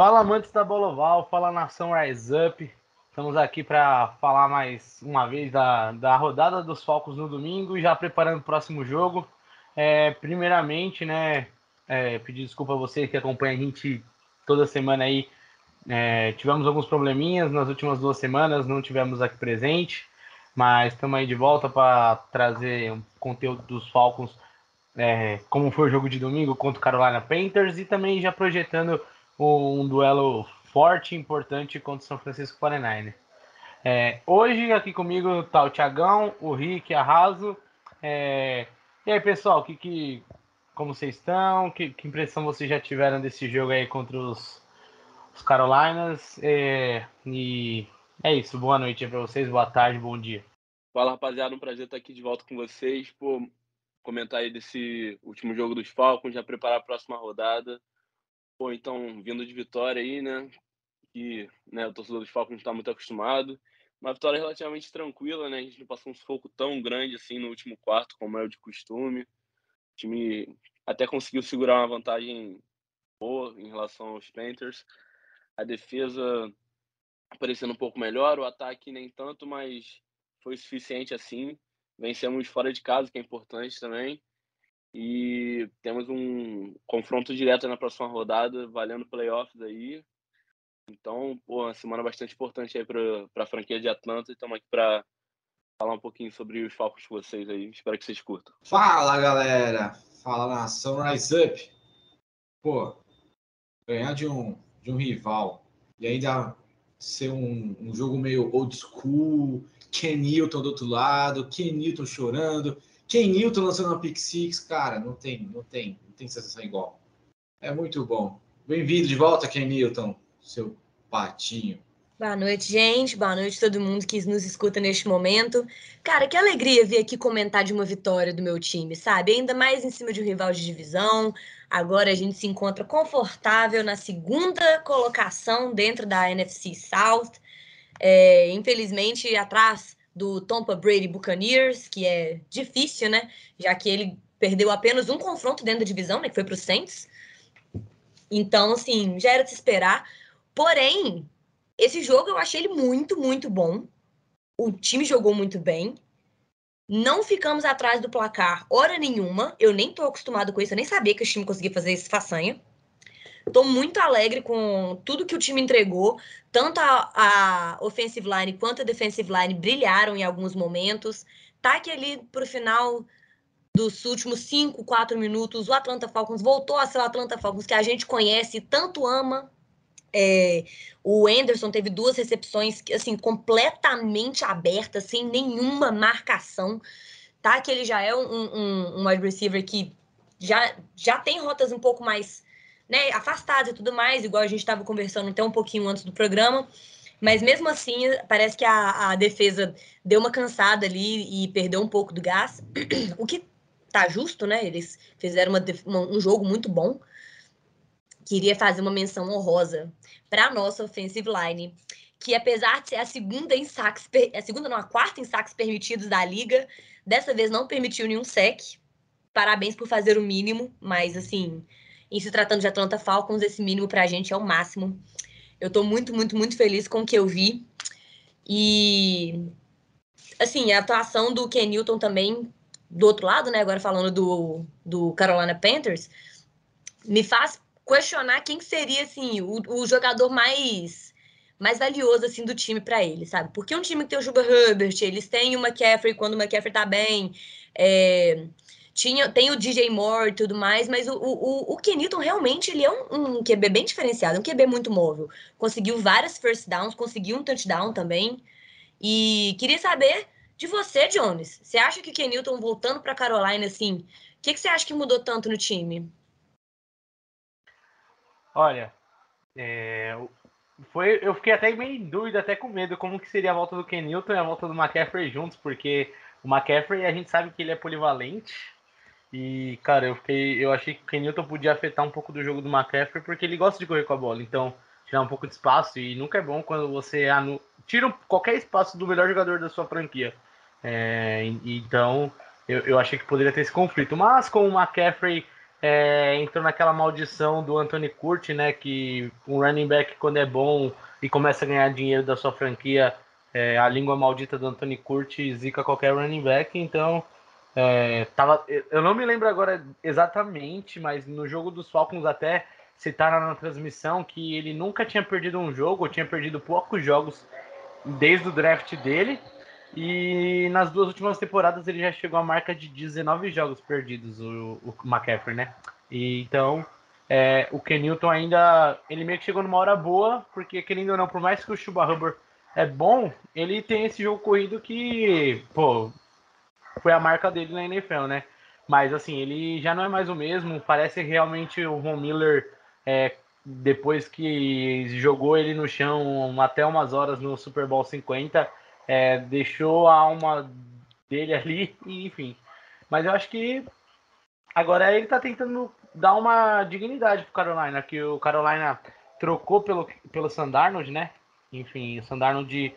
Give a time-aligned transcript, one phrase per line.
[0.00, 2.70] Fala amantes da bola oval, fala nação Rise Up.
[3.10, 7.94] Estamos aqui para falar mais uma vez da, da rodada dos Falcons no domingo, já
[7.94, 9.28] preparando o próximo jogo.
[9.76, 11.48] É, primeiramente, né,
[11.86, 14.02] é, pedir desculpa a vocês que acompanham a gente
[14.46, 15.28] toda semana aí.
[15.86, 20.06] É, tivemos alguns probleminhas nas últimas duas semanas, não tivemos aqui presente,
[20.56, 24.34] mas estamos aí de volta para trazer um conteúdo dos Falcons,
[24.96, 28.98] é, como foi o jogo de domingo contra o Carolina Panthers e também já projetando
[29.46, 33.14] um duelo forte e importante contra o São Francisco 49
[33.84, 37.56] é, Hoje aqui comigo tá o Tiagão, o Rick, a Raso.
[38.02, 38.66] É,
[39.06, 40.22] e aí, pessoal, que, que,
[40.74, 41.70] como vocês estão?
[41.70, 44.62] Que, que, impressão vocês já tiveram desse jogo aí contra os,
[45.34, 46.38] os Carolinas?
[46.42, 47.86] É, e
[48.22, 50.44] é isso, boa noite para vocês, boa tarde, bom dia.
[50.92, 53.10] Fala rapaziada, um prazer estar aqui de volta com vocês.
[53.18, 53.48] Pô,
[54.02, 57.80] comentar aí desse último jogo dos Falcons, já preparar a próxima rodada.
[58.60, 60.50] Pô, então, vindo de vitória aí, né?
[61.14, 63.58] Que né, o torcedor dos Falcons está muito acostumado.
[63.98, 65.60] Uma vitória relativamente tranquila, né?
[65.60, 68.48] A gente não passou um sufoco tão grande assim no último quarto, como é o
[68.50, 69.22] de costume.
[69.22, 69.26] O
[69.96, 72.62] time até conseguiu segurar uma vantagem
[73.18, 74.84] boa em relação aos Panthers.
[75.56, 76.52] A defesa
[77.30, 80.02] aparecendo um pouco melhor, o ataque nem tanto, mas
[80.42, 81.58] foi suficiente assim.
[81.98, 84.22] Vencemos fora de casa, que é importante também.
[84.92, 90.04] E temos um confronto direto na próxima rodada, valendo playoffs aí.
[90.88, 94.32] Então, pô, uma semana bastante importante aí para a franquia de Atlanta.
[94.32, 95.04] Estamos aqui para
[95.80, 97.70] falar um pouquinho sobre os Falcons com vocês aí.
[97.70, 98.52] Espero que vocês curtam.
[98.64, 99.94] Fala, galera!
[100.22, 101.70] Fala, nação Rise Up!
[102.60, 102.96] Pô,
[103.86, 105.64] ganhar de um, de um rival
[105.98, 106.54] e ainda
[106.98, 112.76] ser um, um jogo meio old school, Ken Newton do outro lado, Ken Newton chorando,
[113.10, 117.00] Ken Newton lançando uma pick six, cara, não tem, não tem, não tem sensação igual.
[117.60, 118.38] É muito bom.
[118.68, 120.76] Bem-vindo de volta, Ken Newton, seu
[121.10, 121.82] patinho.
[122.16, 123.16] Boa noite, gente.
[123.16, 125.66] Boa noite todo mundo que nos escuta neste momento.
[126.04, 129.32] Cara, que alegria vir aqui comentar de uma vitória do meu time, sabe?
[129.32, 131.34] Ainda mais em cima de um rival de divisão.
[131.68, 137.32] Agora a gente se encontra confortável na segunda colocação dentro da NFC South.
[137.98, 143.30] É, infelizmente, atrás do Tampa Brady Buccaneers, que é difícil, né?
[143.58, 146.28] Já que ele perdeu apenas um confronto dentro da divisão, né?
[146.28, 147.08] Que foi para os Saints.
[148.30, 150.08] Então, assim, já era de se esperar.
[150.54, 151.28] Porém,
[151.76, 153.86] esse jogo eu achei ele muito, muito bom.
[154.56, 155.94] O time jogou muito bem.
[156.88, 159.54] Não ficamos atrás do placar hora nenhuma.
[159.58, 160.72] Eu nem tô acostumado com isso.
[160.72, 162.60] Eu nem sabia que o time conseguia fazer esse façanha.
[163.50, 166.18] Estou muito alegre com tudo que o time entregou.
[166.52, 171.26] Tanto a, a, offensive line quanto a defensive line brilharam em alguns momentos.
[171.60, 173.04] Tá que ali pro final
[173.74, 177.74] dos últimos 5, 4 minutos, o Atlanta Falcons voltou a ser o Atlanta Falcons que
[177.74, 179.50] a gente conhece e tanto ama.
[180.12, 180.64] É,
[181.04, 186.80] o Anderson teve duas recepções assim completamente abertas, sem nenhuma marcação.
[187.42, 189.92] Tá que ele já é um, um, um wide receiver que
[190.38, 192.42] já, já tem rotas um pouco mais
[192.90, 196.12] né, afastados e tudo mais, igual a gente estava conversando até um pouquinho antes do
[196.12, 196.68] programa.
[197.20, 199.74] Mas mesmo assim, parece que a, a defesa
[200.04, 202.62] deu uma cansada ali e perdeu um pouco do gás,
[203.16, 203.44] o que
[203.92, 204.64] tá justo, né?
[204.64, 206.98] Eles fizeram uma, uma, um jogo muito bom.
[208.26, 209.92] Queria fazer uma menção honrosa
[210.28, 211.74] para a nossa offensive line,
[212.18, 215.52] que apesar de ser a segunda em saques, a segunda não, a quarta em saques
[215.52, 216.66] permitidos da liga,
[217.06, 218.60] dessa vez não permitiu nenhum sec.
[219.32, 221.64] Parabéns por fazer o mínimo, mas assim,
[222.10, 225.00] em se tratando de Atlanta Falcons, esse mínimo para a gente é o máximo.
[225.60, 227.64] Eu estou muito, muito, muito feliz com o que eu vi.
[228.48, 229.46] E,
[230.38, 232.52] assim, a atuação do Ken Newton também,
[232.88, 233.60] do outro lado, né?
[233.60, 236.10] Agora falando do, do Carolina Panthers,
[237.04, 241.10] me faz questionar quem seria, assim, o, o jogador mais
[241.60, 243.50] mais valioso assim do time para ele, sabe?
[243.52, 246.72] Porque um time que tem o Juba Herbert, eles têm o McCaffrey quando o McCaffrey
[246.72, 247.32] tá bem,
[247.74, 248.46] é,
[249.00, 252.84] tinha, tem o DJ Moore e tudo mais, mas o, o, o Kenilton realmente ele
[252.84, 255.26] é um, um QB bem diferenciado, um QB muito móvel.
[255.56, 258.44] Conseguiu várias first downs, conseguiu um touchdown também.
[259.00, 261.60] E queria saber de você, Jones.
[261.62, 264.06] Você acha que o Kenilton voltando para Carolina, assim,
[264.36, 266.06] o que, que você acha que mudou tanto no time?
[268.54, 268.92] Olha,
[269.56, 270.14] é,
[270.92, 273.76] foi, eu fiquei até meio em dúvida, até com medo, como que seria a volta
[273.76, 276.12] do Ken Newton e a volta do McCaffrey juntos, porque
[276.44, 278.52] o McCaffrey a gente sabe que ele é polivalente.
[279.32, 280.64] E, cara, eu fiquei.
[280.64, 283.44] Eu achei que o Ken Newton podia afetar um pouco do jogo do McCaffrey, porque
[283.44, 284.42] ele gosta de correr com a bola.
[284.42, 284.74] Então,
[285.06, 285.98] tirar um pouco de espaço.
[285.98, 287.60] E nunca é bom quando você anu...
[287.86, 290.34] tira qualquer espaço do melhor jogador da sua franquia.
[290.82, 292.32] É, então,
[292.68, 294.16] eu, eu achei que poderia ter esse conflito.
[294.16, 295.46] Mas com o McCaffrey
[295.80, 298.72] é, entrou naquela maldição do Anthony Curti, né?
[298.72, 300.92] Que um running back, quando é bom
[301.22, 303.14] e começa a ganhar dinheiro da sua franquia,
[303.52, 306.78] é, a língua maldita do Anthony Curti zica qualquer running back.
[306.78, 307.22] Então,
[307.74, 313.40] é, tava, eu não me lembro agora exatamente, mas no jogo dos Falcons até citaram
[313.46, 317.46] na transmissão que ele nunca tinha perdido um jogo, ou tinha perdido poucos jogos
[318.04, 319.38] desde o draft dele.
[319.96, 324.78] E nas duas últimas temporadas ele já chegou à marca de 19 jogos perdidos, o,
[324.84, 325.74] o McCaffrey, né?
[326.10, 326.84] E, então,
[327.28, 328.98] é, o Kenilton ainda.
[329.08, 331.76] Ele meio que chegou numa hora boa, porque querendo ou não, por mais que o
[331.76, 332.36] Chuba Hubbard
[332.74, 336.12] é bom, ele tem esse jogo corrido que, pô,
[337.02, 338.44] foi a marca dele na NFL, né?
[338.88, 340.80] Mas assim, ele já não é mais o mesmo.
[340.80, 342.72] Parece realmente o Von Miller,
[343.06, 348.68] é, depois que jogou ele no chão até umas horas no Super Bowl 50
[349.06, 350.70] é, deixou a alma
[351.28, 352.56] dele ali, enfim.
[353.08, 353.84] Mas eu acho que
[354.74, 359.00] agora ele tá tentando dar uma dignidade pro Carolina, que o Carolina
[359.40, 361.30] trocou pelo, pelo Sandarnold, né?
[361.72, 362.94] Enfim, o Sandarnold,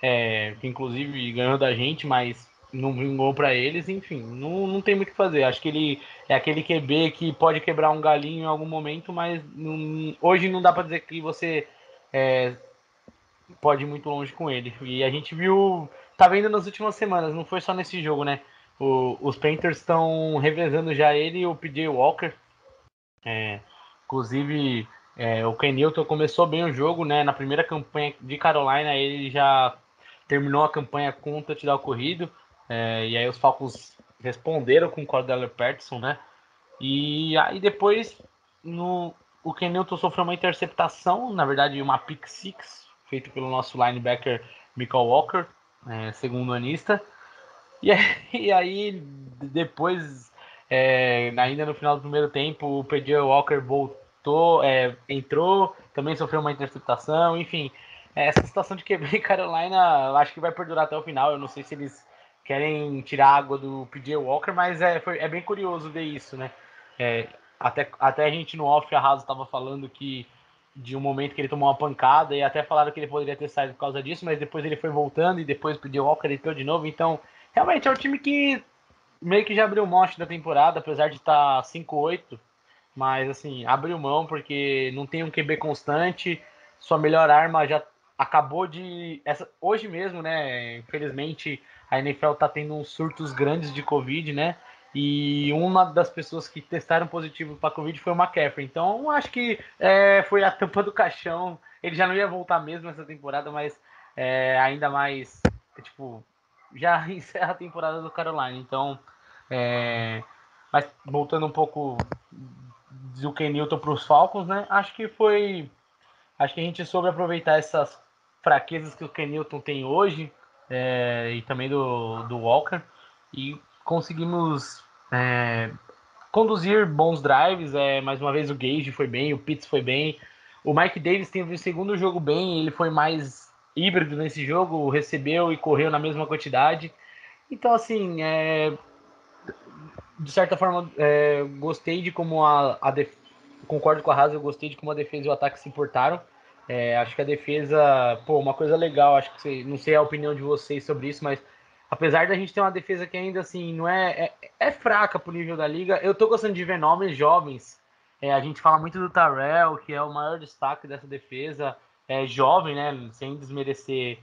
[0.00, 4.94] é, que inclusive ganhou da gente, mas não vingou para eles, enfim, não, não tem
[4.94, 5.44] muito o que fazer.
[5.44, 9.42] Acho que ele é aquele QB que pode quebrar um galinho em algum momento, mas
[9.54, 11.66] não, hoje não dá para dizer que você
[12.12, 12.56] é,
[13.60, 14.74] pode ir muito longe com ele.
[14.82, 18.40] E a gente viu, tá vendo nas últimas semanas, não foi só nesse jogo, né?
[18.78, 22.32] O, os Panthers estão revezando já ele e o PJ Walker.
[23.24, 23.60] É,
[24.04, 24.86] inclusive,
[25.16, 27.24] é, o Ken Newton começou bem o jogo, né?
[27.24, 29.76] Na primeira campanha de Carolina, ele já
[30.28, 32.30] terminou a campanha com o touchdown corrido.
[32.68, 36.18] É, e aí os Falcons responderam com o Cordell Patterson, né?
[36.80, 38.20] E aí depois
[38.62, 43.82] no, o Ken Newton sofreu uma interceptação, na verdade uma pick six, feito pelo nosso
[43.82, 44.42] linebacker
[44.76, 45.46] Michael Walker,
[45.88, 47.02] é, segundo anista.
[47.82, 47.90] E,
[48.36, 49.02] e aí,
[49.42, 50.32] depois,
[50.68, 56.40] é, ainda no final do primeiro tempo, o PJ Walker voltou, é, entrou, também sofreu
[56.40, 57.70] uma interceptação, enfim.
[58.14, 61.32] Essa situação de QB em Carolina, acho que vai perdurar até o final.
[61.32, 62.04] Eu não sei se eles
[62.46, 66.50] querem tirar água do PJ Walker, mas é, foi, é bem curioso ver isso, né?
[66.98, 67.26] É,
[67.58, 70.26] até, até a gente no off, a Raso estava falando que
[70.74, 73.48] de um momento que ele tomou uma pancada e até falaram que ele poderia ter
[73.48, 76.54] saído por causa disso, mas depois ele foi voltando e depois pediu Walker e entrou
[76.54, 76.86] de novo.
[76.86, 77.18] Então,
[77.52, 78.62] realmente é um time que
[79.20, 82.38] meio que já abriu mão da temporada, apesar de estar 5-8,
[82.94, 86.40] mas assim, abriu mão porque não tem um QB constante,
[86.78, 87.82] sua melhor arma já
[88.18, 90.78] acabou de essa hoje mesmo, né?
[90.78, 94.56] Infelizmente, a NFL tá tendo uns surtos grandes de Covid, né?
[94.94, 98.64] E uma das pessoas que testaram positivo para Covid foi o McCaffrey.
[98.64, 101.58] Então, acho que é, foi a tampa do caixão.
[101.82, 103.78] Ele já não ia voltar mesmo essa temporada, mas
[104.16, 105.42] é, ainda mais,
[105.82, 106.24] tipo,
[106.74, 108.56] já encerra a temporada do Carolina.
[108.56, 108.98] Então,
[109.50, 110.22] é,
[110.72, 111.98] mas voltando um pouco
[113.20, 114.66] do Ken Newton para os Falcons, né?
[114.70, 115.70] Acho que foi.
[116.38, 118.02] Acho que a gente soube aproveitar essas
[118.42, 120.32] fraquezas que o Ken Newton tem hoje
[120.68, 122.80] é, e também do, do Walker
[123.32, 125.70] e conseguimos é,
[126.32, 127.74] conduzir bons drives.
[127.74, 130.18] É, mais uma vez o Gage foi bem, o Pitts foi bem.
[130.64, 135.52] O Mike Davis teve o segundo jogo bem, ele foi mais híbrido nesse jogo, recebeu
[135.52, 136.92] e correu na mesma quantidade.
[137.50, 138.76] Então, assim, é,
[140.18, 143.14] de certa forma, é, gostei de como a, a def...
[143.68, 146.20] concordo com a Raza, eu gostei de como a defesa e o ataque se importaram.
[146.68, 150.34] É, acho que a defesa, pô, uma coisa legal, acho que não sei a opinião
[150.34, 151.42] de vocês sobre isso, mas
[151.90, 155.32] apesar da gente ter uma defesa que ainda assim não é, é, é fraca pro
[155.32, 157.80] nível da liga, eu tô gostando de ver nomes jovens.
[158.20, 161.76] É, a gente fala muito do Tarell, que é o maior destaque dessa defesa,
[162.08, 163.08] é jovem, né?
[163.12, 164.18] Sem desmerecer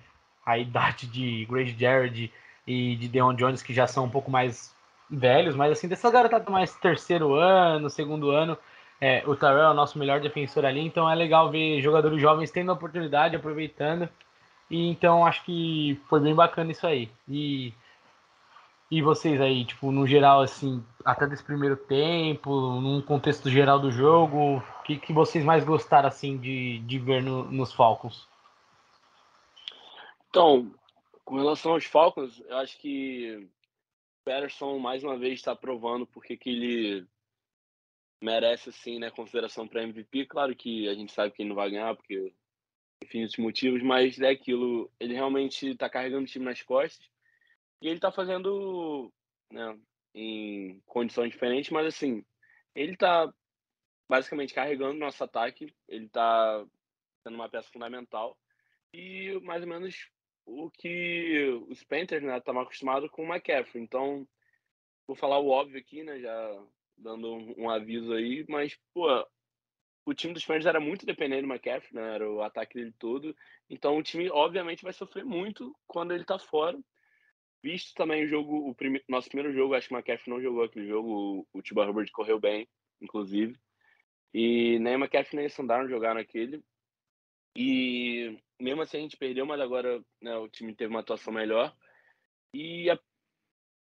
[0.46, 2.34] a idade de Grady Jarrett
[2.66, 4.76] e de Deon Jones, que já são um pouco mais
[5.10, 8.58] velhos, mas assim, dessa garotada mais terceiro ano, segundo ano,
[9.06, 12.52] é, o Tarell é o nosso melhor defensor ali, então é legal ver jogadores jovens
[12.52, 14.08] tendo a oportunidade, aproveitando.
[14.72, 17.12] E então acho que foi bem bacana isso aí.
[17.28, 17.74] E,
[18.90, 23.92] e vocês aí, tipo, no geral, assim, até desse primeiro tempo, num contexto geral do
[23.92, 28.26] jogo, o que, que vocês mais gostaram, assim, de, de ver no, nos Falcons?
[30.30, 30.72] Então,
[31.26, 36.38] com relação aos Falcons, eu acho que o Patterson, mais uma vez, está provando porque
[36.38, 37.06] que ele
[38.24, 40.26] merece, assim, né, consideração para MVP.
[40.28, 42.34] Claro que a gente sabe que ele não vai ganhar, porque
[43.04, 47.06] infinitos motivos, mas é aquilo, ele realmente está carregando o time nas costas
[47.82, 49.12] e ele está fazendo,
[49.52, 49.78] né,
[50.16, 52.24] em condições diferentes, mas assim,
[52.74, 53.32] ele está
[54.10, 56.66] basicamente carregando nosso ataque, ele está
[57.24, 58.38] sendo uma peça fundamental
[58.94, 60.10] e mais ou menos
[60.46, 63.84] o que os Panthers, né, estavam acostumados com o McCaffrey.
[63.84, 64.26] Então,
[65.06, 66.64] vou falar o óbvio aqui, né, já
[67.04, 69.08] dando um, aviso aí, mas, pô,
[70.06, 73.36] o time dos Panthers era muito dependente do McCaffrey, né, era o ataque dele todo.
[73.70, 76.80] Então, o time, obviamente, vai sofrer muito quando ele tá fora.
[77.62, 79.02] Visto também o jogo, o prime...
[79.08, 82.12] nosso primeiro jogo, acho que o McCaffrey não jogou aquele jogo, o, o Tiba Hubbard
[82.12, 82.68] correu bem,
[83.02, 83.58] inclusive.
[84.34, 86.64] E nem o McCaffrey nem o Sandarno jogaram aquele.
[87.56, 91.76] E mesmo assim a gente perdeu, mas agora né, o time teve uma atuação melhor.
[92.54, 92.88] E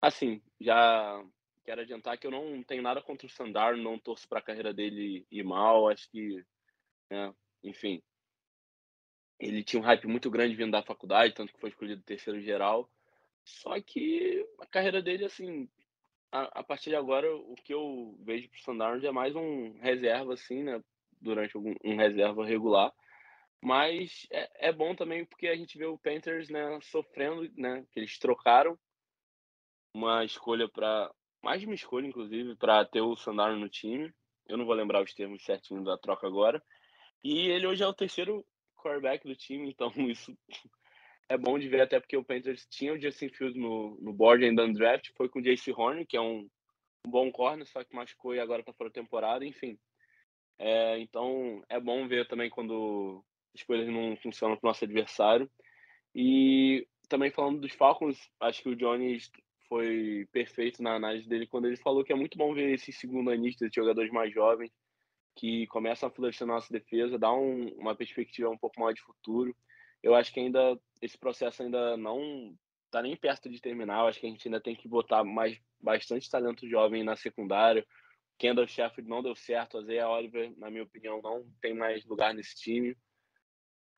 [0.02, 1.24] assim, já
[1.68, 4.74] quero adiantar que eu não tenho nada contra o Sandar, não torço para a carreira
[4.74, 5.90] dele ir mal.
[5.90, 6.42] Acho que,
[7.12, 8.02] né, enfim,
[9.38, 12.90] ele tinha um hype muito grande vindo da faculdade, tanto que foi escolhido terceiro geral.
[13.44, 15.70] Só que a carreira dele, assim,
[16.32, 20.36] a, a partir de agora, o que eu vejo pro Sandarno é mais um reserva,
[20.36, 20.82] assim, né?
[21.20, 22.94] Durante algum, um reserva regular.
[23.62, 27.86] Mas é, é, bom também porque a gente vê o Panthers, né, sofrendo, né?
[27.92, 28.80] Que eles trocaram
[29.94, 31.12] uma escolha para
[31.48, 34.14] mais de uma escolha, inclusive, para ter o Sandarno no time.
[34.50, 36.62] Eu não vou lembrar os termos certinhos da troca agora.
[37.24, 40.38] E ele hoje é o terceiro quarterback do time, então isso
[41.30, 44.44] é bom de ver, até porque o Panthers tinha o Justin Fields no, no board
[44.44, 46.50] ainda no draft, foi com o JC Horn, que é um,
[47.06, 49.80] um bom corner, só que machucou e agora tá fora da temporada, enfim.
[50.60, 53.24] É, então é bom ver também quando
[53.56, 55.50] as coisas não funcionam para o nosso adversário.
[56.14, 59.32] E também falando dos Falcons, acho que o Jones
[59.70, 63.72] foi perfeito na análise dele quando ele falou que é muito bom ver esses segundanistas,
[63.74, 64.72] jogadores mais jovens,
[65.36, 69.56] que começam a florescer nossa defesa, dá um, uma perspectiva um pouco maior de futuro.
[70.02, 72.56] Eu acho que ainda esse processo ainda não
[72.86, 74.02] está nem perto de terminar.
[74.02, 77.86] Eu acho que a gente ainda tem que botar mais bastante talento jovem na secundária.
[78.38, 82.34] Kendall Sheffield não deu certo, a Zé Oliver, na minha opinião, não tem mais lugar
[82.34, 82.96] nesse time.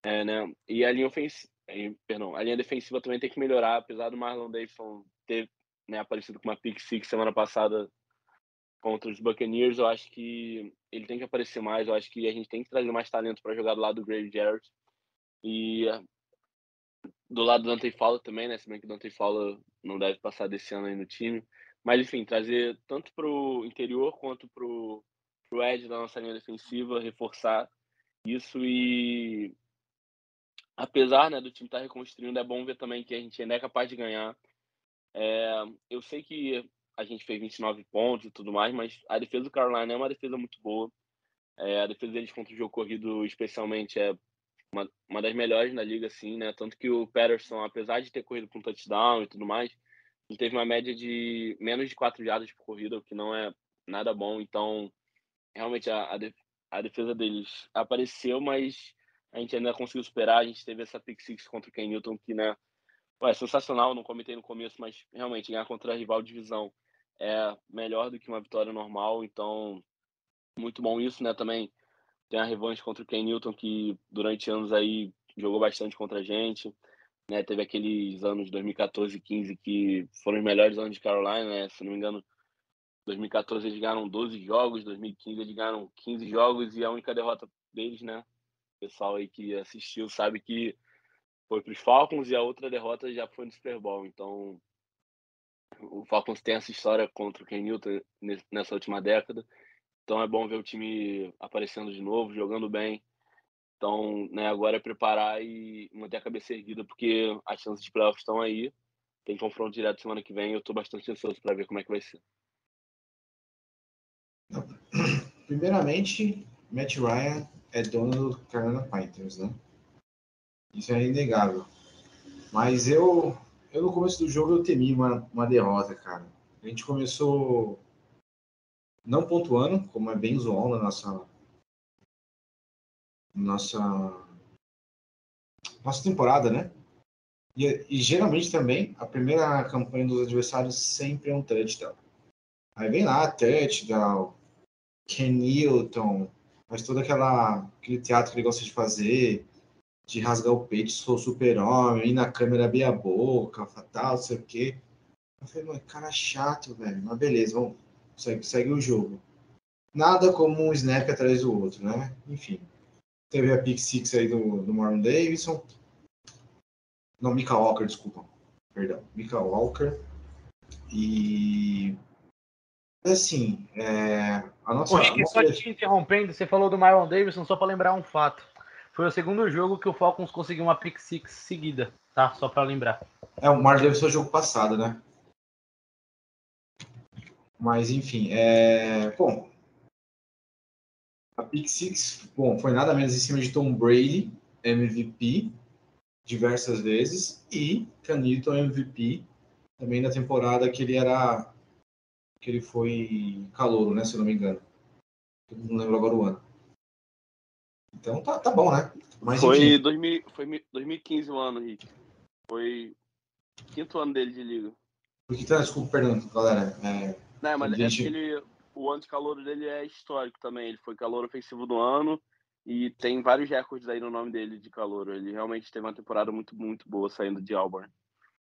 [0.04, 0.52] É, né?
[0.68, 1.52] E a linha ofensiva,
[2.08, 5.50] perdão, a linha defensiva também tem que melhorar, apesar do Marlon Davidson ter
[5.90, 7.90] né, aparecido com uma pick six semana passada
[8.82, 12.32] contra os Buccaneers, eu acho que ele tem que aparecer mais, eu acho que a
[12.32, 14.70] gente tem que trazer mais talento para jogar do lado do Grave Jarrett.
[15.44, 15.86] E
[17.30, 18.58] do lado do Dante Fowler também, né?
[18.58, 21.44] Se bem que o Dante Fowler não deve passar desse ano aí no time.
[21.84, 25.04] Mas, enfim, trazer tanto para o interior quanto para o
[25.64, 27.70] edge da nossa linha defensiva, reforçar
[28.26, 29.56] isso e
[30.76, 33.56] apesar né, do time estar tá reconstruindo, é bom ver também que a gente ainda
[33.56, 34.36] é capaz de ganhar.
[35.14, 36.64] É, eu sei que
[36.98, 40.10] a gente fez 29 pontos e tudo mais, mas a defesa do Carolina é uma
[40.10, 40.92] defesa muito boa.
[41.58, 44.14] É, a defesa deles contra o jogo corrido, especialmente, é
[44.72, 46.54] uma, uma das melhores na liga, assim, né?
[46.54, 49.72] Tanto que o Patterson, apesar de ter corrido com touchdown e tudo mais,
[50.30, 53.54] ele teve uma média de menos de 4 jardas por corrida, o que não é
[53.88, 54.40] nada bom.
[54.40, 54.92] Então,
[55.56, 56.18] realmente, a,
[56.70, 58.94] a, defesa deles apareceu, mas
[59.32, 60.40] a gente ainda conseguiu superar.
[60.40, 62.56] A gente teve essa pick six contra o Ken Newton, que, né,
[63.28, 66.72] é sensacional, não comentei no começo, mas realmente ganhar contra a rival divisão
[67.20, 69.24] é melhor do que uma vitória normal.
[69.24, 69.84] Então,
[70.58, 71.34] muito bom isso, né?
[71.34, 71.72] Também
[72.30, 76.24] tem a revanche contra o Ken Newton, que durante anos aí jogou bastante contra a
[76.24, 76.74] gente.
[77.30, 77.44] Né?
[77.44, 81.70] Teve aqueles anos de 2014 e 15 que foram os melhores anos de Carolina, né?
[81.70, 82.24] Se não me engano,
[83.06, 88.02] 2014 eles ganharam 12 jogos, 2015 eles ganharam 15 jogos e a única derrota deles,
[88.02, 88.24] né?
[88.78, 90.76] O pessoal aí que assistiu sabe que
[91.50, 94.06] foi para os Falcons e a outra derrota já foi no Super Bowl.
[94.06, 94.62] Então,
[95.82, 98.00] o Falcons tem essa história contra o Ken Newton
[98.52, 99.44] nessa última década.
[100.04, 103.04] Então é bom ver o time aparecendo de novo, jogando bem.
[103.78, 108.22] Então, né, agora é preparar e manter a cabeça erguida, porque as chances de playoffs
[108.22, 108.72] estão aí.
[109.26, 110.54] Tem confronto direto semana que vem.
[110.54, 112.22] Eu estou bastante ansioso para ver como é que vai ser.
[115.48, 119.54] Primeiramente, Matt Ryan é dono do Carolina Panthers, né?
[120.74, 121.66] Isso é inegável.
[122.52, 123.38] Mas eu,
[123.72, 126.26] eu no começo do jogo eu temi uma, uma derrota, cara.
[126.62, 127.80] A gente começou
[129.06, 131.26] não pontuando, como é bem usual na nossa
[133.34, 133.80] nossa
[135.84, 136.72] nossa temporada, né?
[137.56, 141.96] E, e, geralmente também a primeira campanha dos adversários sempre é um touchdown.
[142.76, 144.34] Aí vem lá, touchdown,
[145.08, 146.30] Ken Newton,
[146.68, 149.46] faz todo aquela, aquele teatro que ele gosta de fazer,
[150.10, 154.38] de rasgar o peito, sou super-homem, ir na câmera abrir a boca, tal, não sei
[154.38, 154.76] o quê.
[155.40, 157.00] Eu falei, mano, cara chato, velho.
[157.04, 157.78] Mas beleza, vamos
[158.18, 159.22] segue, segue o jogo.
[159.94, 162.16] nada como um snap atrás do outro, né?
[162.28, 162.60] Enfim.
[163.30, 165.64] Teve a pick six aí do, do Marlon Davidson.
[167.22, 168.26] Não, Mika Walker, desculpa.
[168.74, 169.04] Perdão.
[169.16, 170.00] Mika Walker.
[170.92, 171.96] E.
[173.06, 174.98] Assim, é, a nossa.
[174.98, 178.44] Poxa, que só te interrompendo, você falou do Marlon Davidson, só para lembrar um fato.
[178.94, 182.34] Foi o segundo jogo que o Falcons conseguiu uma pick six seguida, tá?
[182.34, 183.06] Só para lembrar.
[183.38, 185.02] É, o Marlon Davidson foi o jogo passado, né?
[187.60, 189.12] Mas, enfim, é...
[189.16, 189.50] Bom,
[191.40, 194.32] a pick six, bom, foi nada menos em cima de Tom Brady,
[194.64, 195.52] MVP,
[196.26, 199.24] diversas vezes, e Canito MVP,
[199.78, 201.52] também na temporada que ele era
[202.42, 204.62] que ele foi calouro, né, se eu não me engano.
[205.52, 206.49] Não lembro agora o ano.
[208.00, 208.92] Então tá, tá bom, né?
[209.22, 211.88] Mas, foi, 2000, foi 2015 o ano, Rick.
[212.50, 212.94] Foi
[213.74, 214.72] quinto ano dele de liga.
[215.28, 216.78] Porque, tá, desculpa, perdão, galera.
[216.84, 218.04] É, não, mas gente...
[218.04, 220.70] é ele, o ano de calor dele é histórico também.
[220.70, 222.20] Ele foi calor ofensivo do ano
[222.66, 225.10] e tem vários recordes aí no nome dele de calor.
[225.10, 227.90] Ele realmente teve uma temporada muito, muito boa saindo de Auburn.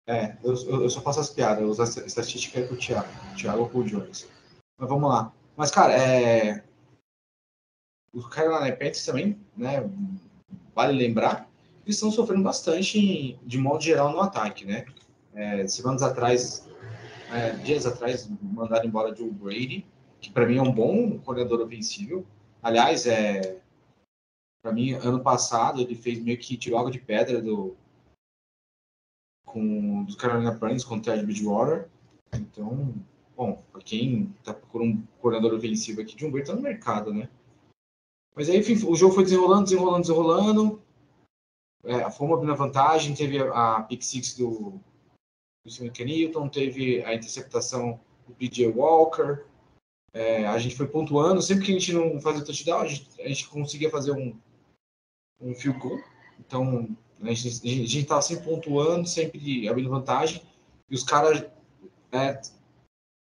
[0.06, 3.10] É, eu, eu só faço as piadas, eu uso a estatística aí pro Thiago.
[3.36, 4.30] Thiago ou pro Jones.
[4.78, 5.34] Mas vamos lá.
[5.58, 6.64] Mas, cara, é...
[8.18, 9.88] o Carolina Panthers também, né?
[10.74, 11.50] Vale lembrar,
[11.86, 14.86] eles estão sofrendo bastante, de modo geral, no ataque, né?
[15.34, 16.68] É, semanas atrás,
[17.32, 19.86] é, dias atrás, mandaram embora Joe Brady,
[20.20, 22.26] que para mim é um bom coordenador ofensivo.
[22.62, 23.60] Aliás, é,
[24.64, 27.78] para mim, ano passado, ele fez meio que tirou água de pedra do,
[29.46, 31.88] com dos Carolina Panthers com o Ted Bridgewater.
[32.34, 32.96] Então,
[33.36, 37.30] bom, para quem está procurando um coordenador ofensivo aqui, John Brady está no mercado, né?
[38.38, 40.82] Mas aí, enfim, o jogo foi desenrolando, desenrolando, desenrolando.
[41.84, 44.80] É, fomos abrindo vantagem, teve a, a pick six do,
[45.66, 49.44] do Stephen Newton, teve a interceptação do PJ Walker.
[50.14, 53.28] É, a gente foi pontuando, sempre que a gente não fazia touchdown, a gente, a
[53.28, 54.38] gente conseguia fazer um,
[55.42, 56.00] um field goal.
[56.40, 60.44] Então, a gente estava sempre pontuando, sempre abrindo vantagem.
[60.88, 61.44] E os caras
[62.12, 62.40] é,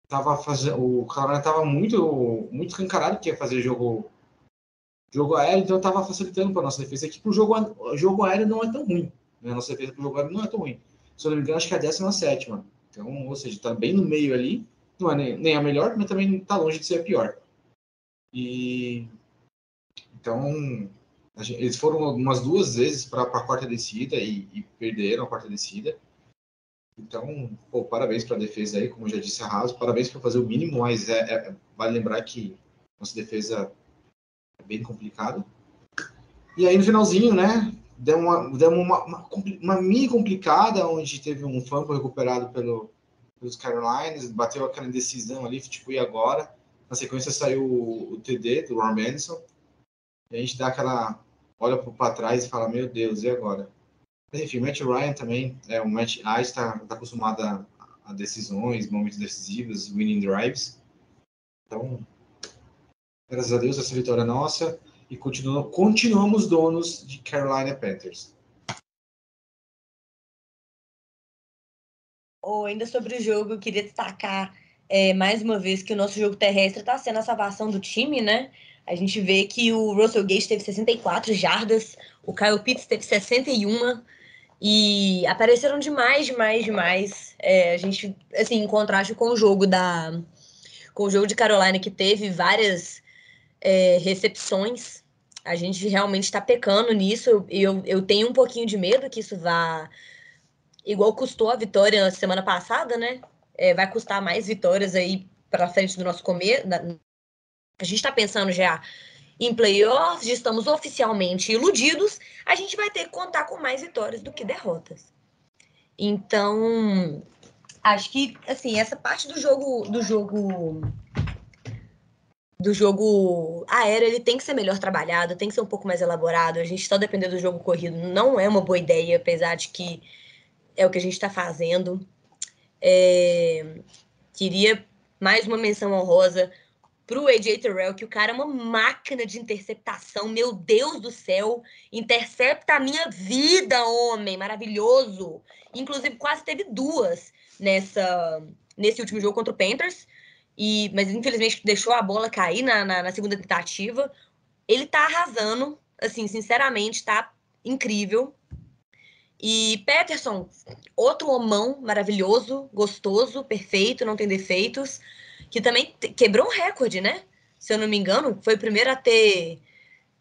[0.08, 0.84] tava fazendo.
[0.84, 4.10] O Carolina estava muito, muito escancarado que ia fazer jogo,
[5.14, 7.06] jogo aéreo, então estava facilitando para nossa defesa.
[7.06, 9.12] Aqui para o jogo, jogo aéreo não é tão ruim.
[9.42, 9.52] Né?
[9.52, 10.80] A nossa defesa para o jogo aéreo não é tão ruim.
[11.16, 12.52] Se eu não me engano, acho que é a 17.
[12.90, 14.68] Então, ou seja, está bem no meio ali.
[15.00, 17.38] Não é nem, nem a melhor, mas também está longe de ser a pior.
[18.34, 19.08] E.
[20.20, 20.90] Então,
[21.38, 25.96] eles foram umas duas vezes para a quarta descida e, e, perderam a quarta descida.
[26.98, 30.40] Então, pô, parabéns para a defesa aí, como já disse a Raso, parabéns por fazer
[30.40, 32.56] o mínimo, mas é, é, vale lembrar que
[33.00, 33.72] nossa defesa
[34.60, 35.44] é bem complicada.
[36.58, 39.30] E aí no finalzinho, né, deu uma, deu uma, uma,
[39.62, 42.92] uma mini complicada, onde teve um fumble recuperado pelo,
[43.40, 46.54] pelos Carolinas, bateu aquela indecisão ali, tipo, e agora?
[46.90, 49.42] Na sequência saiu o, o TD do Ron Benson,
[50.30, 51.20] e a gente dá aquela.
[51.60, 53.70] olha para trás e fala: Meu Deus, e agora?
[54.32, 57.66] Mas enfim, Matt Ryan também, é, o Matt Ice está tá acostumado a,
[58.06, 60.82] a, decisões, momentos decisivos, winning drives.
[61.68, 62.00] Então,
[63.34, 68.32] graças a Deus, essa vitória é nossa e continu, continuamos donos de Carolina Panthers.
[72.44, 74.54] Ou ainda sobre o jogo, eu queria destacar
[74.88, 78.22] é, mais uma vez que o nosso jogo terrestre está sendo a salvação do time,
[78.22, 78.52] né?
[78.86, 84.04] A gente vê que o Russell Gage teve 64 jardas, o Kyle Pitts teve 61
[84.62, 87.36] e apareceram demais, demais, demais.
[87.40, 90.22] É, a gente, assim, em contraste com o jogo da
[90.94, 93.02] com o jogo de Carolina que teve várias
[93.64, 95.02] é, recepções,
[95.46, 99.22] a gente realmente está pecando nisso e eu, eu tenho um pouquinho de medo que
[99.22, 99.90] isso vá
[100.86, 103.22] igual custou a vitória na semana passada, né?
[103.56, 106.68] É, vai custar mais vitórias aí para frente do nosso começo,
[107.80, 108.82] a gente está pensando já
[109.40, 114.22] em playoffs, já estamos oficialmente iludidos, a gente vai ter que contar com mais vitórias
[114.22, 115.14] do que derrotas.
[115.98, 117.24] Então,
[117.82, 120.82] acho que assim, essa parte do jogo do jogo
[122.64, 126.02] do jogo aéreo, ele tem que ser melhor trabalhado, tem que ser um pouco mais
[126.02, 126.60] elaborado.
[126.60, 130.02] A gente só depender do jogo corrido não é uma boa ideia, apesar de que
[130.76, 132.00] é o que a gente está fazendo.
[132.82, 133.80] É...
[134.34, 134.84] Queria
[135.20, 136.52] mais uma menção honrosa
[137.06, 140.30] pro AJ Terrell, que o cara é uma máquina de interceptação.
[140.30, 145.42] Meu Deus do céu, intercepta a minha vida, homem, maravilhoso.
[145.76, 148.42] Inclusive, quase teve duas nessa
[148.76, 150.08] nesse último jogo contra o Panthers.
[150.58, 154.12] E, mas infelizmente deixou a bola cair na, na, na segunda tentativa.
[154.68, 158.36] Ele tá arrasando, assim, sinceramente, tá incrível.
[159.42, 160.50] E Peterson,
[160.96, 165.02] outro homão maravilhoso, gostoso, perfeito, não tem defeitos
[165.52, 167.24] que também quebrou um recorde, né?
[167.64, 169.58] se eu não me engano, foi o primeiro a ter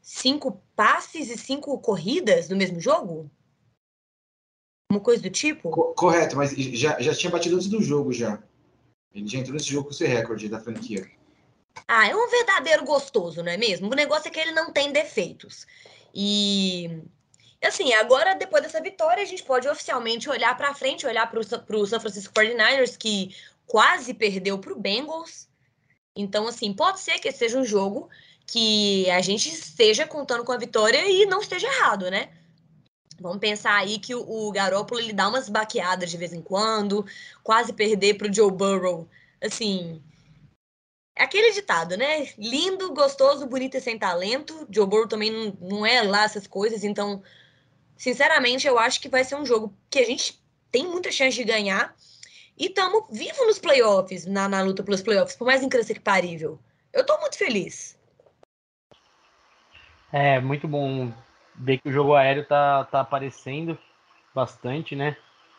[0.00, 3.28] cinco passes e cinco corridas no mesmo jogo?
[4.88, 5.68] Uma coisa do tipo?
[5.70, 8.40] Co correto, mas já, já tinha batido antes do jogo já.
[9.14, 11.10] Ele já entrou nesse jogo com esse recorde da franquia.
[11.86, 13.90] Ah, é um verdadeiro gostoso, não é mesmo?
[13.90, 15.66] O negócio é que ele não tem defeitos.
[16.14, 17.02] E
[17.62, 21.86] assim, agora depois dessa vitória, a gente pode oficialmente olhar para frente, olhar para o
[21.86, 23.34] San Francisco 49ers que
[23.66, 25.48] quase perdeu para o Bengals.
[26.14, 28.08] Então, assim, pode ser que seja um jogo
[28.46, 32.30] que a gente esteja contando com a vitória e não esteja errado, né?
[33.22, 37.06] Vamos pensar aí que o, o Garoppolo ele dá umas baqueadas de vez em quando,
[37.42, 39.08] quase perder para o Joe Burrow.
[39.40, 40.02] Assim,
[41.16, 42.28] é aquele ditado, né?
[42.36, 44.66] Lindo, gostoso, bonito e sem talento.
[44.70, 47.22] Joe Burrow também não, não é lá essas coisas, então,
[47.96, 51.44] sinceramente, eu acho que vai ser um jogo que a gente tem muita chance de
[51.44, 51.94] ganhar.
[52.58, 56.58] E estamos vivos nos playoffs, na, na luta pelos playoffs, por mais incrível que parível.
[56.92, 57.98] Eu estou muito feliz.
[60.12, 61.12] É, muito bom
[61.54, 63.78] ver que o jogo aéreo tá, tá aparecendo
[64.34, 65.16] bastante, né?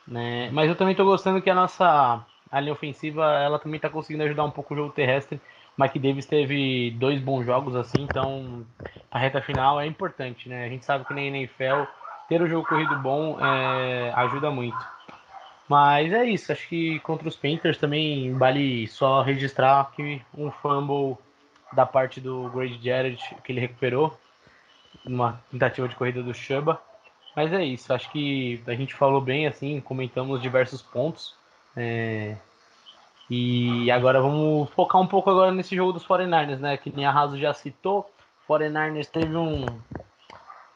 [0.07, 0.49] né?
[0.51, 4.23] Mas eu também tô gostando que a nossa a linha ofensiva, ela também tá conseguindo
[4.23, 5.41] ajudar um pouco o jogo terrestre.
[5.75, 8.63] Mike Davis teve dois bons jogos assim, então
[9.09, 10.65] a reta final é importante, né?
[10.65, 11.85] A gente sabe que na NFL
[12.29, 14.77] ter o jogo corrido bom é, ajuda muito.
[15.67, 21.17] Mas é isso, acho que contra os Panthers também vale só registrar que um fumble
[21.71, 24.15] da parte do Grady Jarrett que ele recuperou
[25.05, 26.81] numa tentativa de corrida do Chuba.
[27.35, 31.35] Mas é isso, acho que a gente falou bem assim, comentamos diversos pontos.
[31.75, 32.37] É...
[33.29, 36.77] E agora vamos focar um pouco agora nesse jogo dos 49ers, né?
[36.77, 38.09] Que nem a Raso já citou.
[38.47, 39.65] 49ers teve um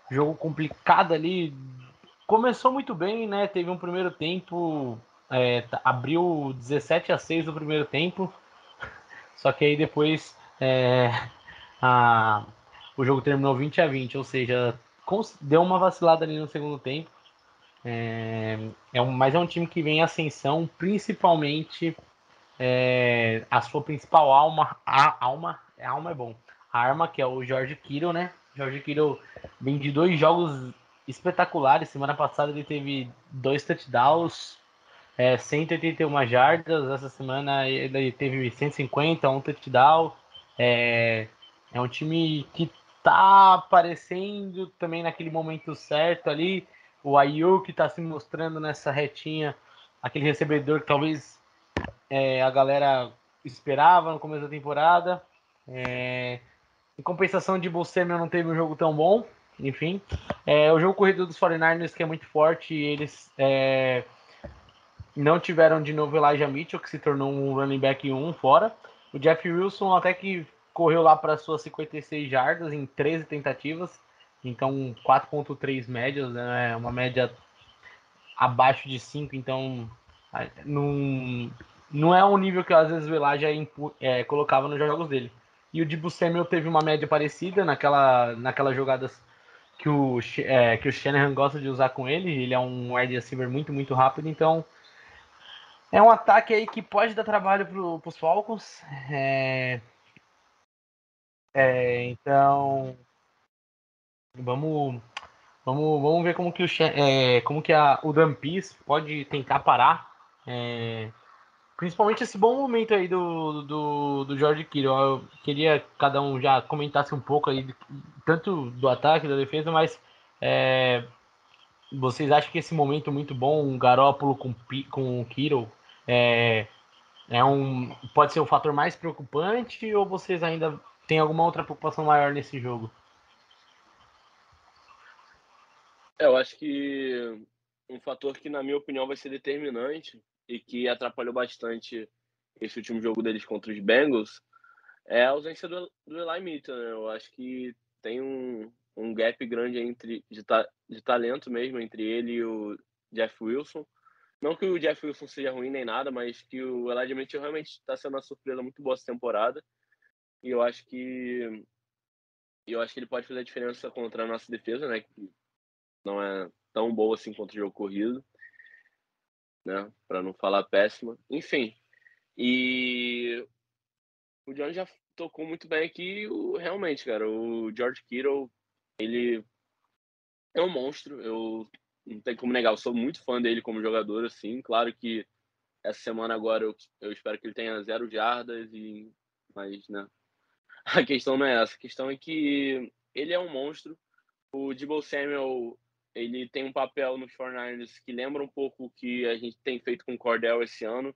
[0.09, 1.53] jogo complicado ali.
[2.25, 3.47] Começou muito bem, né?
[3.47, 4.97] Teve um primeiro tempo.
[5.29, 8.33] É, abriu 17 a 6 no primeiro tempo.
[9.35, 11.11] Só que aí depois é,
[11.81, 12.43] a,
[12.97, 14.77] o jogo terminou 20 a 20, ou seja,
[15.39, 17.09] deu uma vacilada ali no segundo tempo.
[17.85, 18.57] É,
[18.93, 21.95] é um, mas é um time que vem em ascensão, principalmente
[22.59, 26.35] é, a sua principal alma, a alma, a alma é bom,
[26.73, 28.31] a arma que é o George Kittle, né?
[28.55, 29.19] George Kittle
[29.61, 30.73] vem de dois jogos
[31.07, 31.89] espetaculares.
[31.89, 34.57] Semana passada ele teve dois touchdowns,
[35.15, 36.89] é, 181 jardas.
[36.89, 40.11] Essa semana ele teve 150, um touchdown.
[40.57, 41.27] É,
[41.71, 42.71] é um time que
[43.07, 46.67] tá aparecendo também naquele momento certo ali.
[47.01, 49.55] O Ayuk está se mostrando nessa retinha,
[50.03, 51.39] aquele recebedor que talvez
[52.09, 53.09] é, a galera
[53.45, 55.23] esperava no começo da temporada.
[55.69, 56.41] É,
[56.99, 59.25] em compensação de Bolsonaro não teve um jogo tão bom.
[59.57, 60.01] Enfim,
[60.45, 64.03] é, o jogo corrido dos 49ers que é muito forte, eles é,
[65.15, 68.75] não tiveram de novo Elijah Mitchell, que se tornou um running back 1 fora.
[69.13, 70.45] O Jeff Wilson até que
[70.77, 73.99] correu lá para suas 56 jardas em 13 tentativas,
[74.45, 77.33] então 4.3 médias, né, uma média
[78.37, 79.89] abaixo de 5, então
[80.63, 81.51] não,
[81.89, 83.47] não é um nível que às vezes o Elijah
[83.99, 85.31] é, colocava nos jogos dele.
[85.73, 89.19] E o Dibu Samuel teve uma média parecida naquela, naquelas jogadas
[89.79, 92.31] que o, é, que o Shanahan gosta de usar com ele.
[92.31, 94.63] Ele é um wide receiver muito, muito rápido, então
[95.91, 98.83] é um ataque aí que pode dar trabalho para os Falcons.
[99.09, 99.81] É,
[101.57, 102.95] é, então,
[104.35, 105.01] vamos,
[105.65, 110.07] vamos, vamos ver como que o, é, como que a, o Dampis pode tentar parar,
[110.45, 111.09] é,
[111.75, 114.95] principalmente esse bom momento aí do, do, do George Kittle.
[114.95, 117.73] Eu queria que cada um já comentasse um pouco aí,
[118.23, 119.99] tanto do ataque, da defesa, mas
[120.39, 121.05] é,
[121.91, 124.53] vocês acham que esse momento muito bom, um Garópolo com,
[124.91, 125.67] com o Kittle,
[126.07, 126.67] é,
[127.27, 132.05] é um, pode ser o fator mais preocupante ou vocês ainda tem alguma outra preocupação
[132.05, 132.91] maior nesse jogo?
[136.19, 137.39] É, eu acho que
[137.89, 142.09] um fator que, na minha opinião, vai ser determinante e que atrapalhou bastante
[142.59, 144.41] esse último jogo deles contra os Bengals
[145.05, 146.75] é a ausência do, do Eli Mitchell.
[146.75, 146.91] Né?
[146.91, 152.03] Eu acho que tem um, um gap grande entre de, ta, de talento mesmo entre
[152.03, 152.77] ele e o
[153.11, 153.85] Jeff Wilson.
[154.41, 157.69] Não que o Jeff Wilson seja ruim nem nada, mas que o Elijah Mitchell realmente
[157.69, 159.63] está sendo uma surpresa muito boa essa temporada.
[160.43, 161.65] E eu acho que
[162.65, 165.01] eu acho que ele pode fazer a diferença contra a nossa defesa, né?
[165.01, 165.31] Que
[166.03, 168.23] não é tão boa assim contra o jogo corrido,
[169.65, 169.91] né?
[170.07, 171.17] Para não falar péssima.
[171.29, 171.75] Enfim.
[172.37, 173.47] E
[174.45, 178.51] o John já tocou muito bem aqui, o, realmente, cara, o George Kittle,
[178.99, 179.43] ele
[180.53, 181.21] é um monstro.
[181.21, 181.69] Eu
[182.05, 184.61] não tem como negar, eu sou muito fã dele como jogador, assim.
[184.61, 185.25] Claro que
[185.83, 189.11] essa semana agora eu, eu espero que ele tenha zero jardas e
[189.55, 190.05] mas, né,
[190.95, 191.75] a questão não é essa.
[191.75, 193.97] A questão é que ele é um monstro.
[194.51, 195.77] O Debo Samuel,
[196.15, 199.79] ele tem um papel nos 49ers que lembra um pouco o que a gente tem
[199.79, 201.13] feito com o Cordell esse ano.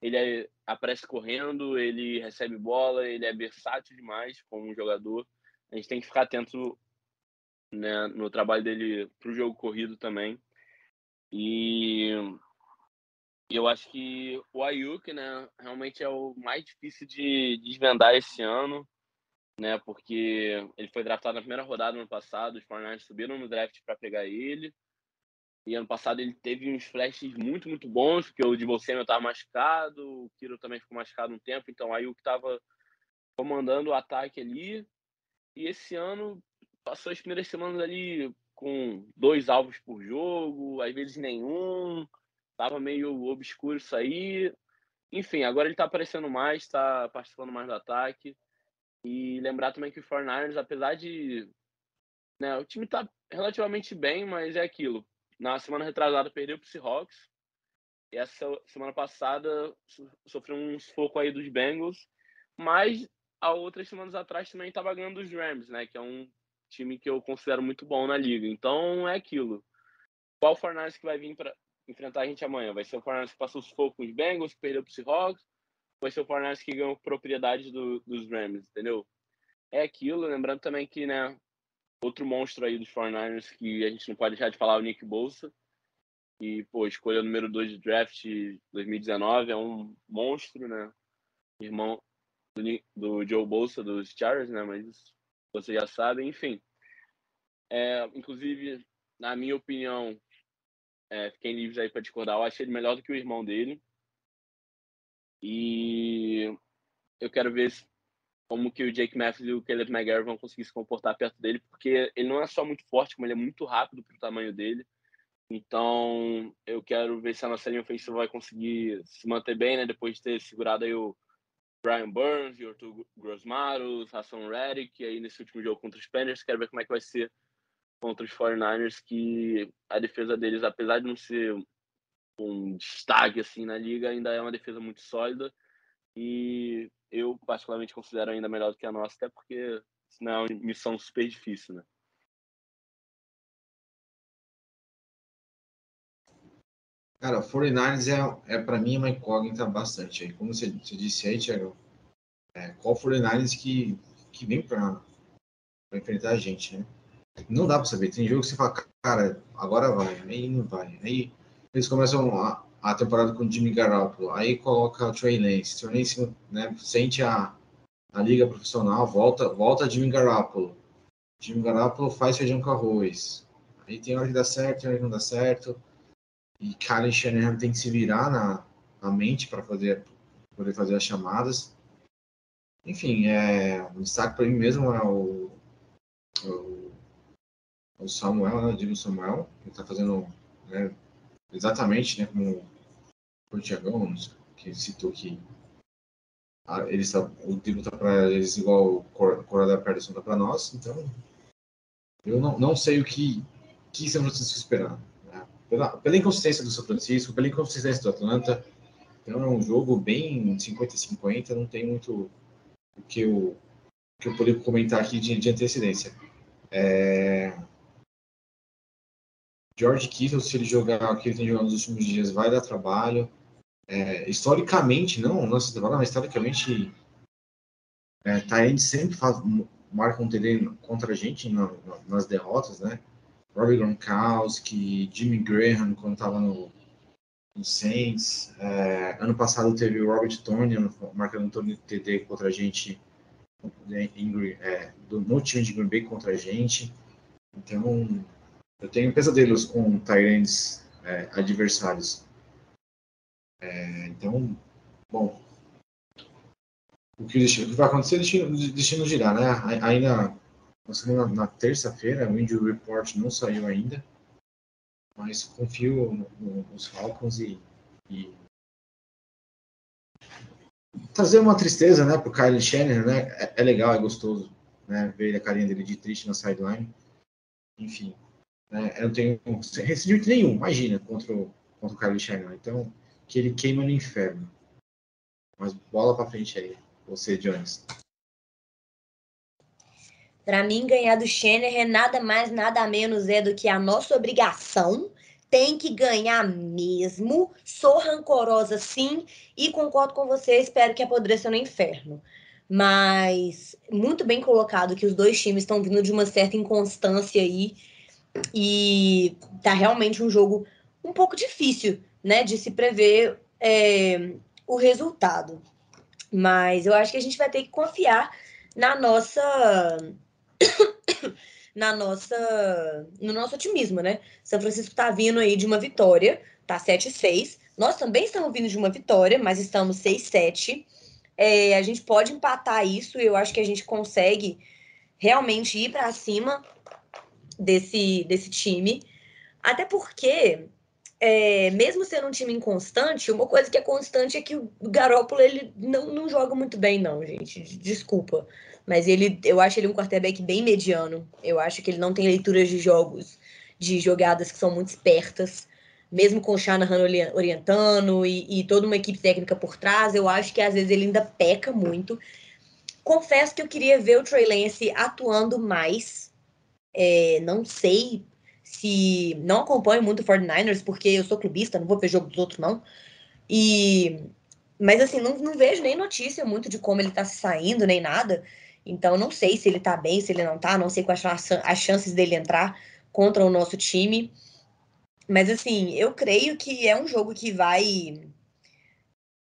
[0.00, 5.24] Ele é, aparece correndo, ele recebe bola, ele é versátil demais como jogador.
[5.70, 6.76] A gente tem que ficar atento
[7.70, 10.36] né, no trabalho dele para o jogo corrido também.
[11.30, 12.10] E
[13.48, 18.86] eu acho que o Ayuk, né, realmente é o mais difícil de desvendar esse ano,
[19.58, 23.48] né, porque ele foi draftado na primeira rodada no ano passado, os 49 subiram no
[23.48, 24.74] draft para pegar ele.
[25.64, 29.20] E ano passado ele teve uns flashes muito, muito bons, porque o de você estava
[29.20, 32.60] machucado, o Kiro também ficou machucado um tempo, então o Ayuk estava
[33.36, 34.86] comandando o ataque ali.
[35.54, 36.42] E esse ano
[36.82, 42.06] passou as primeiras semanas ali com dois alvos por jogo, às vezes nenhum,
[42.56, 44.52] tava meio obscuro isso aí.
[45.12, 48.36] Enfim, agora ele tá aparecendo mais, tá participando mais do ataque.
[49.04, 51.48] E lembrar também que o 49ers, apesar de.
[52.40, 55.06] Né, o time tá relativamente bem, mas é aquilo.
[55.38, 57.30] Na semana retrasada perdeu pro Seahawks.
[58.12, 59.74] E essa semana passada
[60.26, 62.08] sofreu um sufoco aí dos Bengals.
[62.56, 63.08] Mas
[63.40, 65.86] há outras semanas atrás também estava ganhando dos Rams, né?
[65.86, 66.30] Que é um
[66.70, 68.46] time que eu considero muito bom na liga.
[68.46, 69.64] Então é aquilo.
[70.40, 71.54] Qual Fornals que vai vir para
[71.88, 72.72] enfrentar a gente amanhã?
[72.72, 74.94] Vai ser o Fornals que passou os focos com os Bengals, que perdeu para os
[74.94, 75.44] Seahawks?
[76.02, 79.06] Vai ser o Fornals que ganhou propriedade do, dos Rams, entendeu?
[79.70, 80.26] É aquilo.
[80.26, 81.38] Lembrando também que, né,
[82.02, 84.82] outro monstro aí dos 49ers que a gente não pode deixar de falar é o
[84.82, 85.52] Nick Bolsa.
[86.40, 88.24] E, pô, escolha número 2 de draft
[88.72, 90.92] 2019, é um monstro, né?
[91.60, 92.02] Irmão
[92.56, 92.62] do,
[92.96, 94.64] do Joe Bolsa dos Chargers, né?
[94.64, 95.14] Mas
[95.52, 96.60] vocês já sabem, enfim.
[97.70, 98.84] É, inclusive,
[99.20, 100.20] na minha opinião,
[101.08, 103.80] é, fiquem livres aí para discordar, eu achei ele melhor do que o irmão dele.
[105.42, 106.56] E
[107.20, 107.72] eu quero ver
[108.46, 111.60] como que o Jake Matthews e o Caleb McGarry vão conseguir se comportar perto dele,
[111.70, 114.86] porque ele não é só muito forte, como ele é muito rápido pro tamanho dele.
[115.50, 119.86] Então, eu quero ver se a nossa linha ofensiva vai conseguir se manter bem, né?
[119.86, 121.16] Depois de ter segurado aí o
[121.82, 126.58] Brian Burns, e Arthur Grosmaros, Hassan Reddick, aí nesse último jogo contra os Panthers, quero
[126.58, 127.30] ver como é que vai ser
[128.00, 131.54] contra os 49ers, que a defesa deles, apesar de não ser
[132.38, 135.52] um destaque assim na liga, ainda é uma defesa muito sólida
[136.16, 140.60] e eu particularmente considero ainda melhor do que a nossa, até porque senão é uma
[140.60, 141.84] missão super difícil, né?
[147.20, 150.24] Cara, o 49ers é, é para mim uma incógnita bastante.
[150.24, 151.76] Aí, como você, você disse aí, Thiago,
[152.52, 153.96] é, qual 49ers que,
[154.32, 155.00] que vem para
[155.94, 156.86] enfrentar a gente, né?
[157.48, 158.10] Não dá para saber.
[158.10, 160.98] Tem jogo que você fala, cara, agora vai, aí não vai.
[161.00, 161.32] Aí
[161.74, 165.80] eles começam a, a temporada com o Jimmy Garoppolo, aí coloca o Trey Lance.
[165.80, 167.54] Trey Lance né, sente a,
[168.12, 170.76] a liga profissional, volta, volta Jimmy Garoppolo.
[171.40, 173.46] Jimmy Garoppolo faz feijão com arroz.
[173.86, 175.80] Aí tem hora que dá certo, tem hora que não dá certo
[176.62, 178.64] e Karen Shanahan tem que se virar na,
[179.02, 180.04] na mente para fazer
[180.56, 181.74] poder fazer as chamadas.
[182.84, 185.50] Enfim, é, o destaque para mim mesmo é o,
[186.44, 186.92] o,
[187.98, 190.26] o Samuel, né, o Divo Samuel, que está fazendo
[190.68, 190.94] né,
[191.52, 192.64] exatamente né, como
[193.50, 194.14] o Tiagão,
[194.56, 195.38] que citou que
[196.86, 199.04] eles tá, o Divo está para eles igual o
[199.44, 201.10] Cora da Pederson está para nós, então
[202.24, 203.44] eu não, não sei o que,
[203.92, 204.98] que São Francisco esperar
[205.72, 208.62] pela, pela inconsistência do São Francisco, pela inconsistência do Atlanta.
[209.22, 212.30] Então é um jogo bem 50-50, não tem muito
[212.94, 213.56] o que eu,
[214.20, 216.12] que eu poderia comentar aqui de, de antecedência.
[216.70, 217.56] É...
[219.78, 222.60] George Kittle, se ele jogar o que ele tem jogado nos últimos dias, vai dar
[222.60, 223.30] trabalho.
[223.86, 226.92] É, historicamente, não nossa trabalho, mas historicamente,
[228.24, 229.40] é, sempre faz,
[229.92, 232.98] marca um TD contra a gente na, na, nas derrotas, né?
[233.54, 236.72] Robbie Gronkowski, Jimmy Graham quando estava no,
[237.56, 238.54] no Saints.
[238.58, 240.76] É, ano passado teve o Robert Tony
[241.14, 243.00] marcando Tony TD contra a gente
[244.16, 246.92] em, é, no time de Green Bay contra a gente.
[247.56, 248.24] Então,
[248.82, 252.24] eu tenho pesadelos com Tyrants é, adversários.
[253.60, 254.56] É, então,
[255.10, 255.40] bom,
[257.16, 259.78] o que, o que vai acontecer é destino girar, né?
[259.82, 260.36] Ainda
[261.06, 264.04] na, na terça-feira, o Injury Report não saiu ainda,
[265.16, 267.60] mas confio no, no, nos Falcons e,
[268.10, 268.34] e,
[271.14, 274.50] trazer uma tristeza, né, pro Kyle Shannon, né, é, é, legal, é gostoso,
[274.88, 276.92] né, ver a carinha dele de triste na sideline,
[277.78, 278.14] enfim,
[278.72, 279.40] né, eu não tenho
[279.84, 282.92] recidivo nenhum, imagina, contra o, contra o Kyle Shannon, então,
[283.28, 284.50] que ele queima no inferno,
[285.58, 287.84] mas bola para frente aí, você, Jones.
[290.44, 294.16] Para mim, ganhar do Schenner é nada mais, nada menos é do que a nossa
[294.16, 295.10] obrigação.
[295.48, 297.52] Tem que ganhar mesmo.
[297.62, 299.24] Sou rancorosa, sim,
[299.56, 300.58] e concordo com você.
[300.58, 302.20] Espero que apodreça no inferno.
[302.68, 307.76] Mas muito bem colocado que os dois times estão vindo de uma certa inconstância aí.
[308.54, 310.66] E tá realmente um jogo
[311.04, 314.32] um pouco difícil, né, de se prever é,
[314.66, 315.60] o resultado.
[316.32, 318.30] Mas eu acho que a gente vai ter que confiar
[318.74, 319.98] na nossa
[321.74, 324.20] na nossa no nosso otimismo, né?
[324.42, 327.58] São Francisco tá vindo aí de uma vitória, tá 7-6.
[327.76, 330.86] Nós também estamos vindo de uma vitória, mas estamos 6-7.
[331.36, 334.58] É, a gente pode empatar isso, eu acho que a gente consegue
[335.18, 336.62] realmente ir para cima
[337.62, 339.02] desse, desse time.
[339.62, 340.66] Até porque,
[341.20, 345.40] é, mesmo sendo um time inconstante, uma coisa que é constante é que o Garópolo
[345.40, 347.60] ele não, não joga muito bem, não, gente.
[347.78, 348.46] Desculpa.
[348.86, 351.28] Mas ele, eu acho ele um quarterback bem mediano.
[351.42, 353.38] Eu acho que ele não tem leituras de jogos,
[353.78, 355.68] de jogadas que são muito espertas.
[356.10, 357.00] Mesmo com o Shanahan
[357.32, 361.06] orientando e, e toda uma equipe técnica por trás, eu acho que às vezes ele
[361.06, 362.18] ainda peca muito.
[363.02, 366.31] Confesso que eu queria ver o Trey Lance atuando mais.
[366.94, 368.24] É, não sei
[368.62, 369.34] se.
[369.40, 372.58] Não acompanho muito o 49ers, porque eu sou clubista, não vou ver jogo dos outros,
[372.58, 372.82] não.
[373.48, 374.20] E.
[374.80, 378.42] Mas assim, não, não vejo nem notícia muito de como ele tá saindo, nem nada.
[378.84, 381.30] Então, não sei se ele tá bem, se ele não tá, não sei quais são
[381.62, 382.76] as chances dele entrar
[383.12, 384.32] contra o nosso time.
[385.28, 388.20] Mas, assim, eu creio que é um jogo que vai.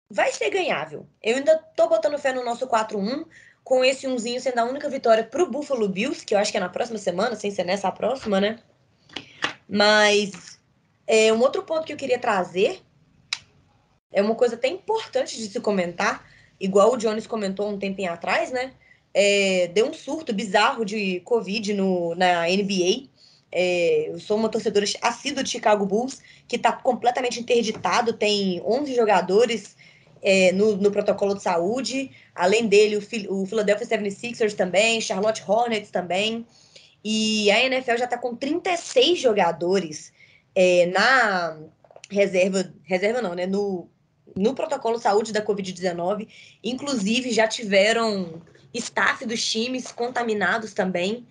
[0.10, 1.06] Vai ser ganhável.
[1.21, 3.26] Eu ainda tô botando fé no nosso 4-1,
[3.68, 6.62] com esse umzinho sendo a única vitória pro Buffalo Bills, que eu acho que é
[6.62, 8.60] na próxima semana, sem ser nessa próxima, né?
[9.68, 10.60] Mas
[11.06, 12.82] é, um outro ponto que eu queria trazer
[14.12, 16.26] é uma coisa até importante de se comentar,
[16.60, 18.74] igual o Jones comentou um tempinho atrás, né?
[19.14, 23.10] é, deu um surto bizarro de Covid no, na NBA.
[23.52, 28.94] É, eu sou uma torcedora assídua de Chicago Bulls, que está completamente interditado, tem 11
[28.94, 29.77] jogadores
[30.22, 35.92] é, no, no, protocolo de saúde, além dele o, o Philadelphia 76ers também, Charlotte Hornets
[35.92, 36.46] também,
[37.04, 40.12] e a NFL já está com 36 jogadores
[40.56, 41.58] é, na
[42.10, 43.90] reserva, reserva não, né, no,
[44.36, 46.28] no protocolo de saúde da Covid-19,
[46.64, 48.42] inclusive já tiveram
[48.74, 51.26] staff dos times contaminados também.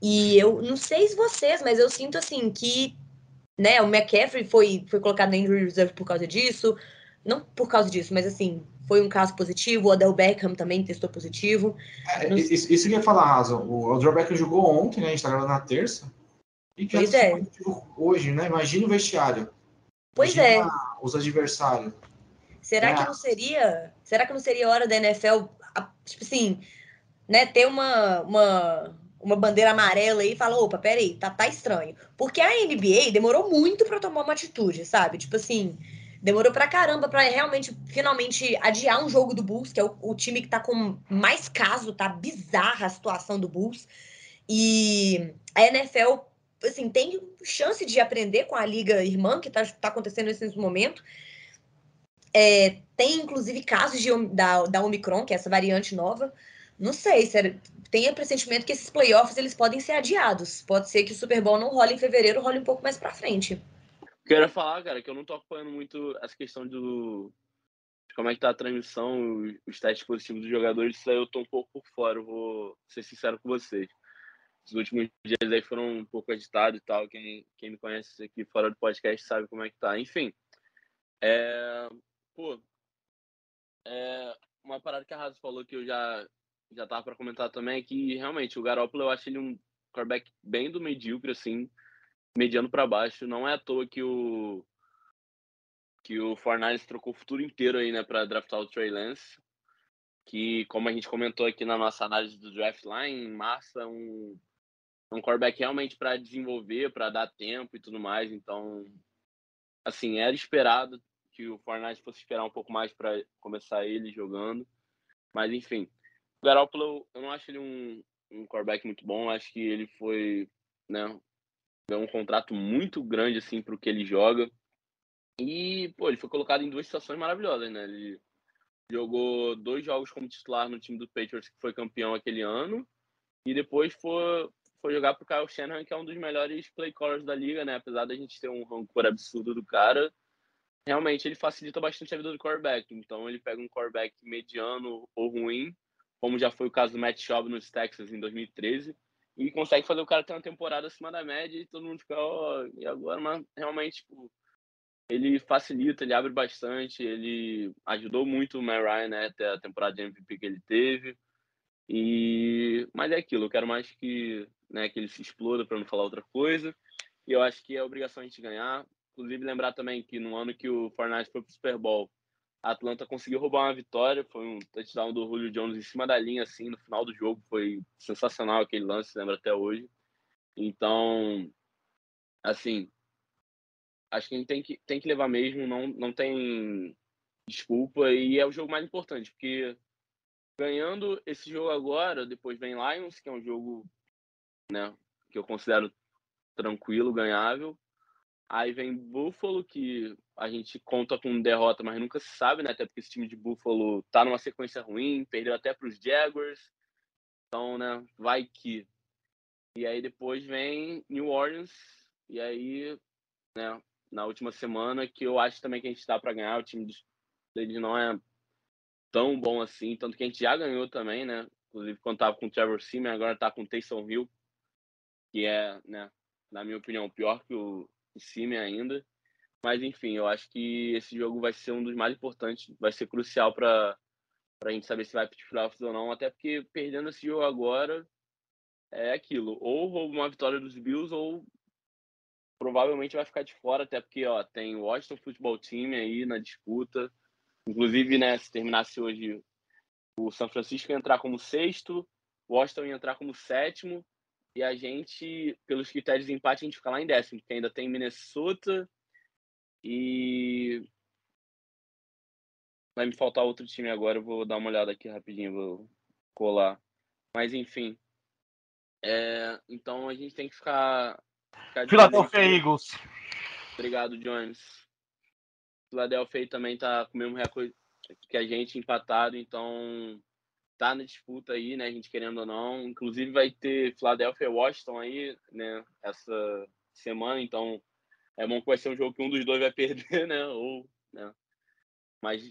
[0.00, 2.96] E eu não sei se vocês, mas eu sinto assim que
[3.58, 6.76] né, o McCaffrey foi, foi colocado na injury reserve por causa disso.
[7.24, 9.88] Não por causa disso, mas assim, foi um caso positivo.
[9.88, 11.76] O Adel Beckham também testou positivo.
[12.16, 13.58] É, isso, isso que eu ia falar, Raso.
[13.58, 15.08] O Adel Beckham jogou ontem, né?
[15.08, 16.10] A gente tá gravando na terça.
[16.76, 17.40] E que pois é.
[17.96, 18.46] hoje, né?
[18.46, 19.48] Imagina o vestiário.
[20.14, 21.04] Pois Imagina é.
[21.04, 21.92] Os adversários.
[22.60, 22.94] Será é.
[22.94, 23.92] que não seria.
[24.04, 25.46] Será que não seria hora da NFL,
[26.04, 26.60] tipo assim,
[27.28, 31.96] né, ter uma, uma, uma bandeira amarela aí e falar, opa, peraí, tá, tá estranho.
[32.16, 35.18] Porque a NBA demorou muito para tomar uma atitude, sabe?
[35.18, 35.78] Tipo assim,
[36.22, 40.14] demorou pra caramba para realmente, finalmente, adiar um jogo do Bulls, que é o, o,
[40.14, 43.88] time que tá com mais caso, tá bizarra a situação do Bulls.
[44.48, 46.20] E a NFL,
[46.64, 51.02] assim, tem chance de aprender com a liga irmã que tá, tá acontecendo nesse momento.
[52.32, 56.32] É, tem, inclusive, casos de, da, da Omicron, que é essa variante nova,
[56.78, 57.60] não sei, sério.
[58.10, 60.62] O pressentimento que esses playoffs eles podem ser adiados.
[60.62, 63.12] Pode ser que o Super Bowl não role em fevereiro, role um pouco mais pra
[63.12, 63.60] frente.
[64.26, 67.32] Quero falar, cara, que eu não tô acompanhando muito essa questão do.
[68.14, 71.40] Como é que tá a transmissão, os testes positivos dos jogadores, isso aí eu tô
[71.40, 73.88] um pouco por fora, eu vou ser sincero com vocês.
[74.66, 77.08] Os últimos dias aí foram um pouco agitados e tal.
[77.08, 79.98] Quem, quem me conhece aqui fora do podcast sabe como é que tá.
[79.98, 80.32] Enfim.
[81.20, 81.88] É,
[82.34, 82.62] pô,
[83.86, 86.26] é, uma parada que a Raso falou que eu já
[86.74, 89.58] já tava para comentar também que realmente o Garoppolo eu acho ele um
[89.92, 91.70] quarterback bem do medíocre assim,
[92.36, 93.26] mediano para baixo.
[93.26, 94.64] Não é à toa que o
[96.02, 99.38] que o Fortnite trocou o futuro inteiro aí, né, para draftar o Trey Lance,
[100.26, 104.36] que como a gente comentou aqui na nossa análise do draft lá em massa, um
[105.12, 108.32] um quarterback realmente para desenvolver, para dar tempo e tudo mais.
[108.32, 108.86] Então,
[109.84, 111.00] assim, era esperado
[111.32, 114.66] que o Fortnite fosse esperar um pouco mais para começar ele jogando.
[115.32, 115.88] Mas enfim,
[116.40, 119.30] o Garoppolo, eu não acho ele um, um quarterback muito bom.
[119.30, 120.48] Acho que ele foi,
[120.88, 121.20] né,
[121.92, 124.50] deu um contrato muito grande assim para o que ele joga.
[125.38, 127.84] E, pô, ele foi colocado em duas situações maravilhosas, né?
[127.84, 128.20] Ele
[128.90, 132.86] jogou dois jogos como titular no time do Patriots, que foi campeão aquele ano,
[133.46, 134.48] e depois foi,
[134.80, 137.76] foi jogar pro Kyle Shanahan, que é um dos melhores play callers da liga, né?
[137.76, 140.12] Apesar da gente ter um rancor absurdo do cara,
[140.86, 142.94] realmente ele facilita bastante a vida do quarterback.
[142.94, 145.74] Então ele pega um quarterback mediano ou ruim
[146.22, 148.96] como já foi o caso do Matt Schaub nos Texas em 2013,
[149.36, 152.16] e consegue fazer o cara ter uma temporada acima da média e todo mundo fica,
[152.16, 153.20] ó, oh, e agora?
[153.20, 154.30] Mas realmente, tipo,
[155.08, 159.94] ele facilita, ele abre bastante, ele ajudou muito o Matt Ryan, né, até a temporada
[159.94, 161.16] de MVP que ele teve.
[161.88, 165.86] E mas é aquilo, eu quero mais que, né, que ele se exploda para não
[165.86, 166.74] falar outra coisa.
[167.26, 168.86] E eu acho que é obrigação a gente ganhar.
[169.12, 172.10] Inclusive lembrar também que no ano que o Fortnite foi pro Super Bowl,
[172.62, 176.16] a Atlanta conseguiu roubar uma vitória, foi um touchdown do Julio Jones em cima da
[176.16, 177.42] linha, assim, no final do jogo.
[177.48, 179.90] Foi sensacional aquele lance, lembra até hoje.
[180.56, 181.50] Então,
[182.42, 182.88] assim,
[184.10, 186.96] acho que a gente tem que, tem que levar mesmo, não, não tem
[187.48, 188.12] desculpa.
[188.12, 189.76] E é o jogo mais importante, porque
[190.56, 193.84] ganhando esse jogo agora, depois vem Lions, que é um jogo
[194.70, 194.96] né,
[195.30, 195.92] que eu considero
[196.54, 197.76] tranquilo, ganhável.
[198.52, 202.72] Aí vem Buffalo, que a gente conta com derrota, mas nunca se sabe, né?
[202.72, 206.60] Até porque esse time de Buffalo tá numa sequência ruim, perdeu até para os Jaguars.
[207.48, 208.86] Então, né, vai que.
[209.74, 211.72] E aí depois vem New Orleans,
[212.28, 212.98] e aí,
[213.56, 216.62] né, na última semana, que eu acho também que a gente dá para ganhar, o
[216.62, 216.94] time
[217.54, 218.20] deles não é
[219.10, 221.48] tão bom assim, tanto que a gente já ganhou também, né?
[221.68, 224.30] Inclusive quando tava com o Trevor Simeon, agora tá com o Taysom Hill,
[225.32, 226.10] que é, né,
[226.50, 229.04] na minha opinião, pior que o, em cima ainda.
[229.64, 233.06] Mas enfim, eu acho que esse jogo vai ser um dos mais importantes, vai ser
[233.06, 233.96] crucial para
[234.64, 237.42] a gente saber se vai para os playoffs ou não, até porque perdendo esse jogo
[237.42, 238.06] agora
[238.90, 241.44] é aquilo, ou rouba uma vitória dos Bills ou
[242.58, 246.38] provavelmente vai ficar de fora, até porque ó, tem o Washington Football Team aí na
[246.38, 247.12] disputa.
[247.68, 249.42] Inclusive, né, se terminasse hoje
[250.16, 252.06] o São Francisco ia entrar como sexto,
[252.48, 254.04] o Washington ia entrar como sétimo,
[254.54, 257.70] e a gente, pelos critérios de empate, a gente fica lá em décimo, porque ainda
[257.70, 258.88] tem Minnesota
[259.82, 260.86] e.
[262.94, 265.90] Vai me faltar outro time agora, eu vou dar uma olhada aqui rapidinho, vou
[266.34, 266.78] colar.
[267.34, 267.98] Mas enfim.
[269.02, 269.58] É...
[269.68, 271.22] Então a gente tem que ficar.
[271.68, 272.90] ficar Philadelphia Eagles.
[273.72, 274.60] Obrigado, Jones.
[275.88, 277.74] Philadelphia também tá com o mesmo recorde
[278.28, 280.20] que a gente, empatado, então
[280.82, 281.86] tá na disputa aí, né?
[281.86, 282.88] A gente querendo ou não.
[282.88, 285.84] Inclusive vai ter Philadelphia e Washington aí, né?
[286.02, 287.80] Essa semana, então
[288.36, 290.44] é bom que vai ser um jogo que um dos dois vai perder, né?
[290.46, 291.32] Ou, né?
[292.20, 292.42] Mais,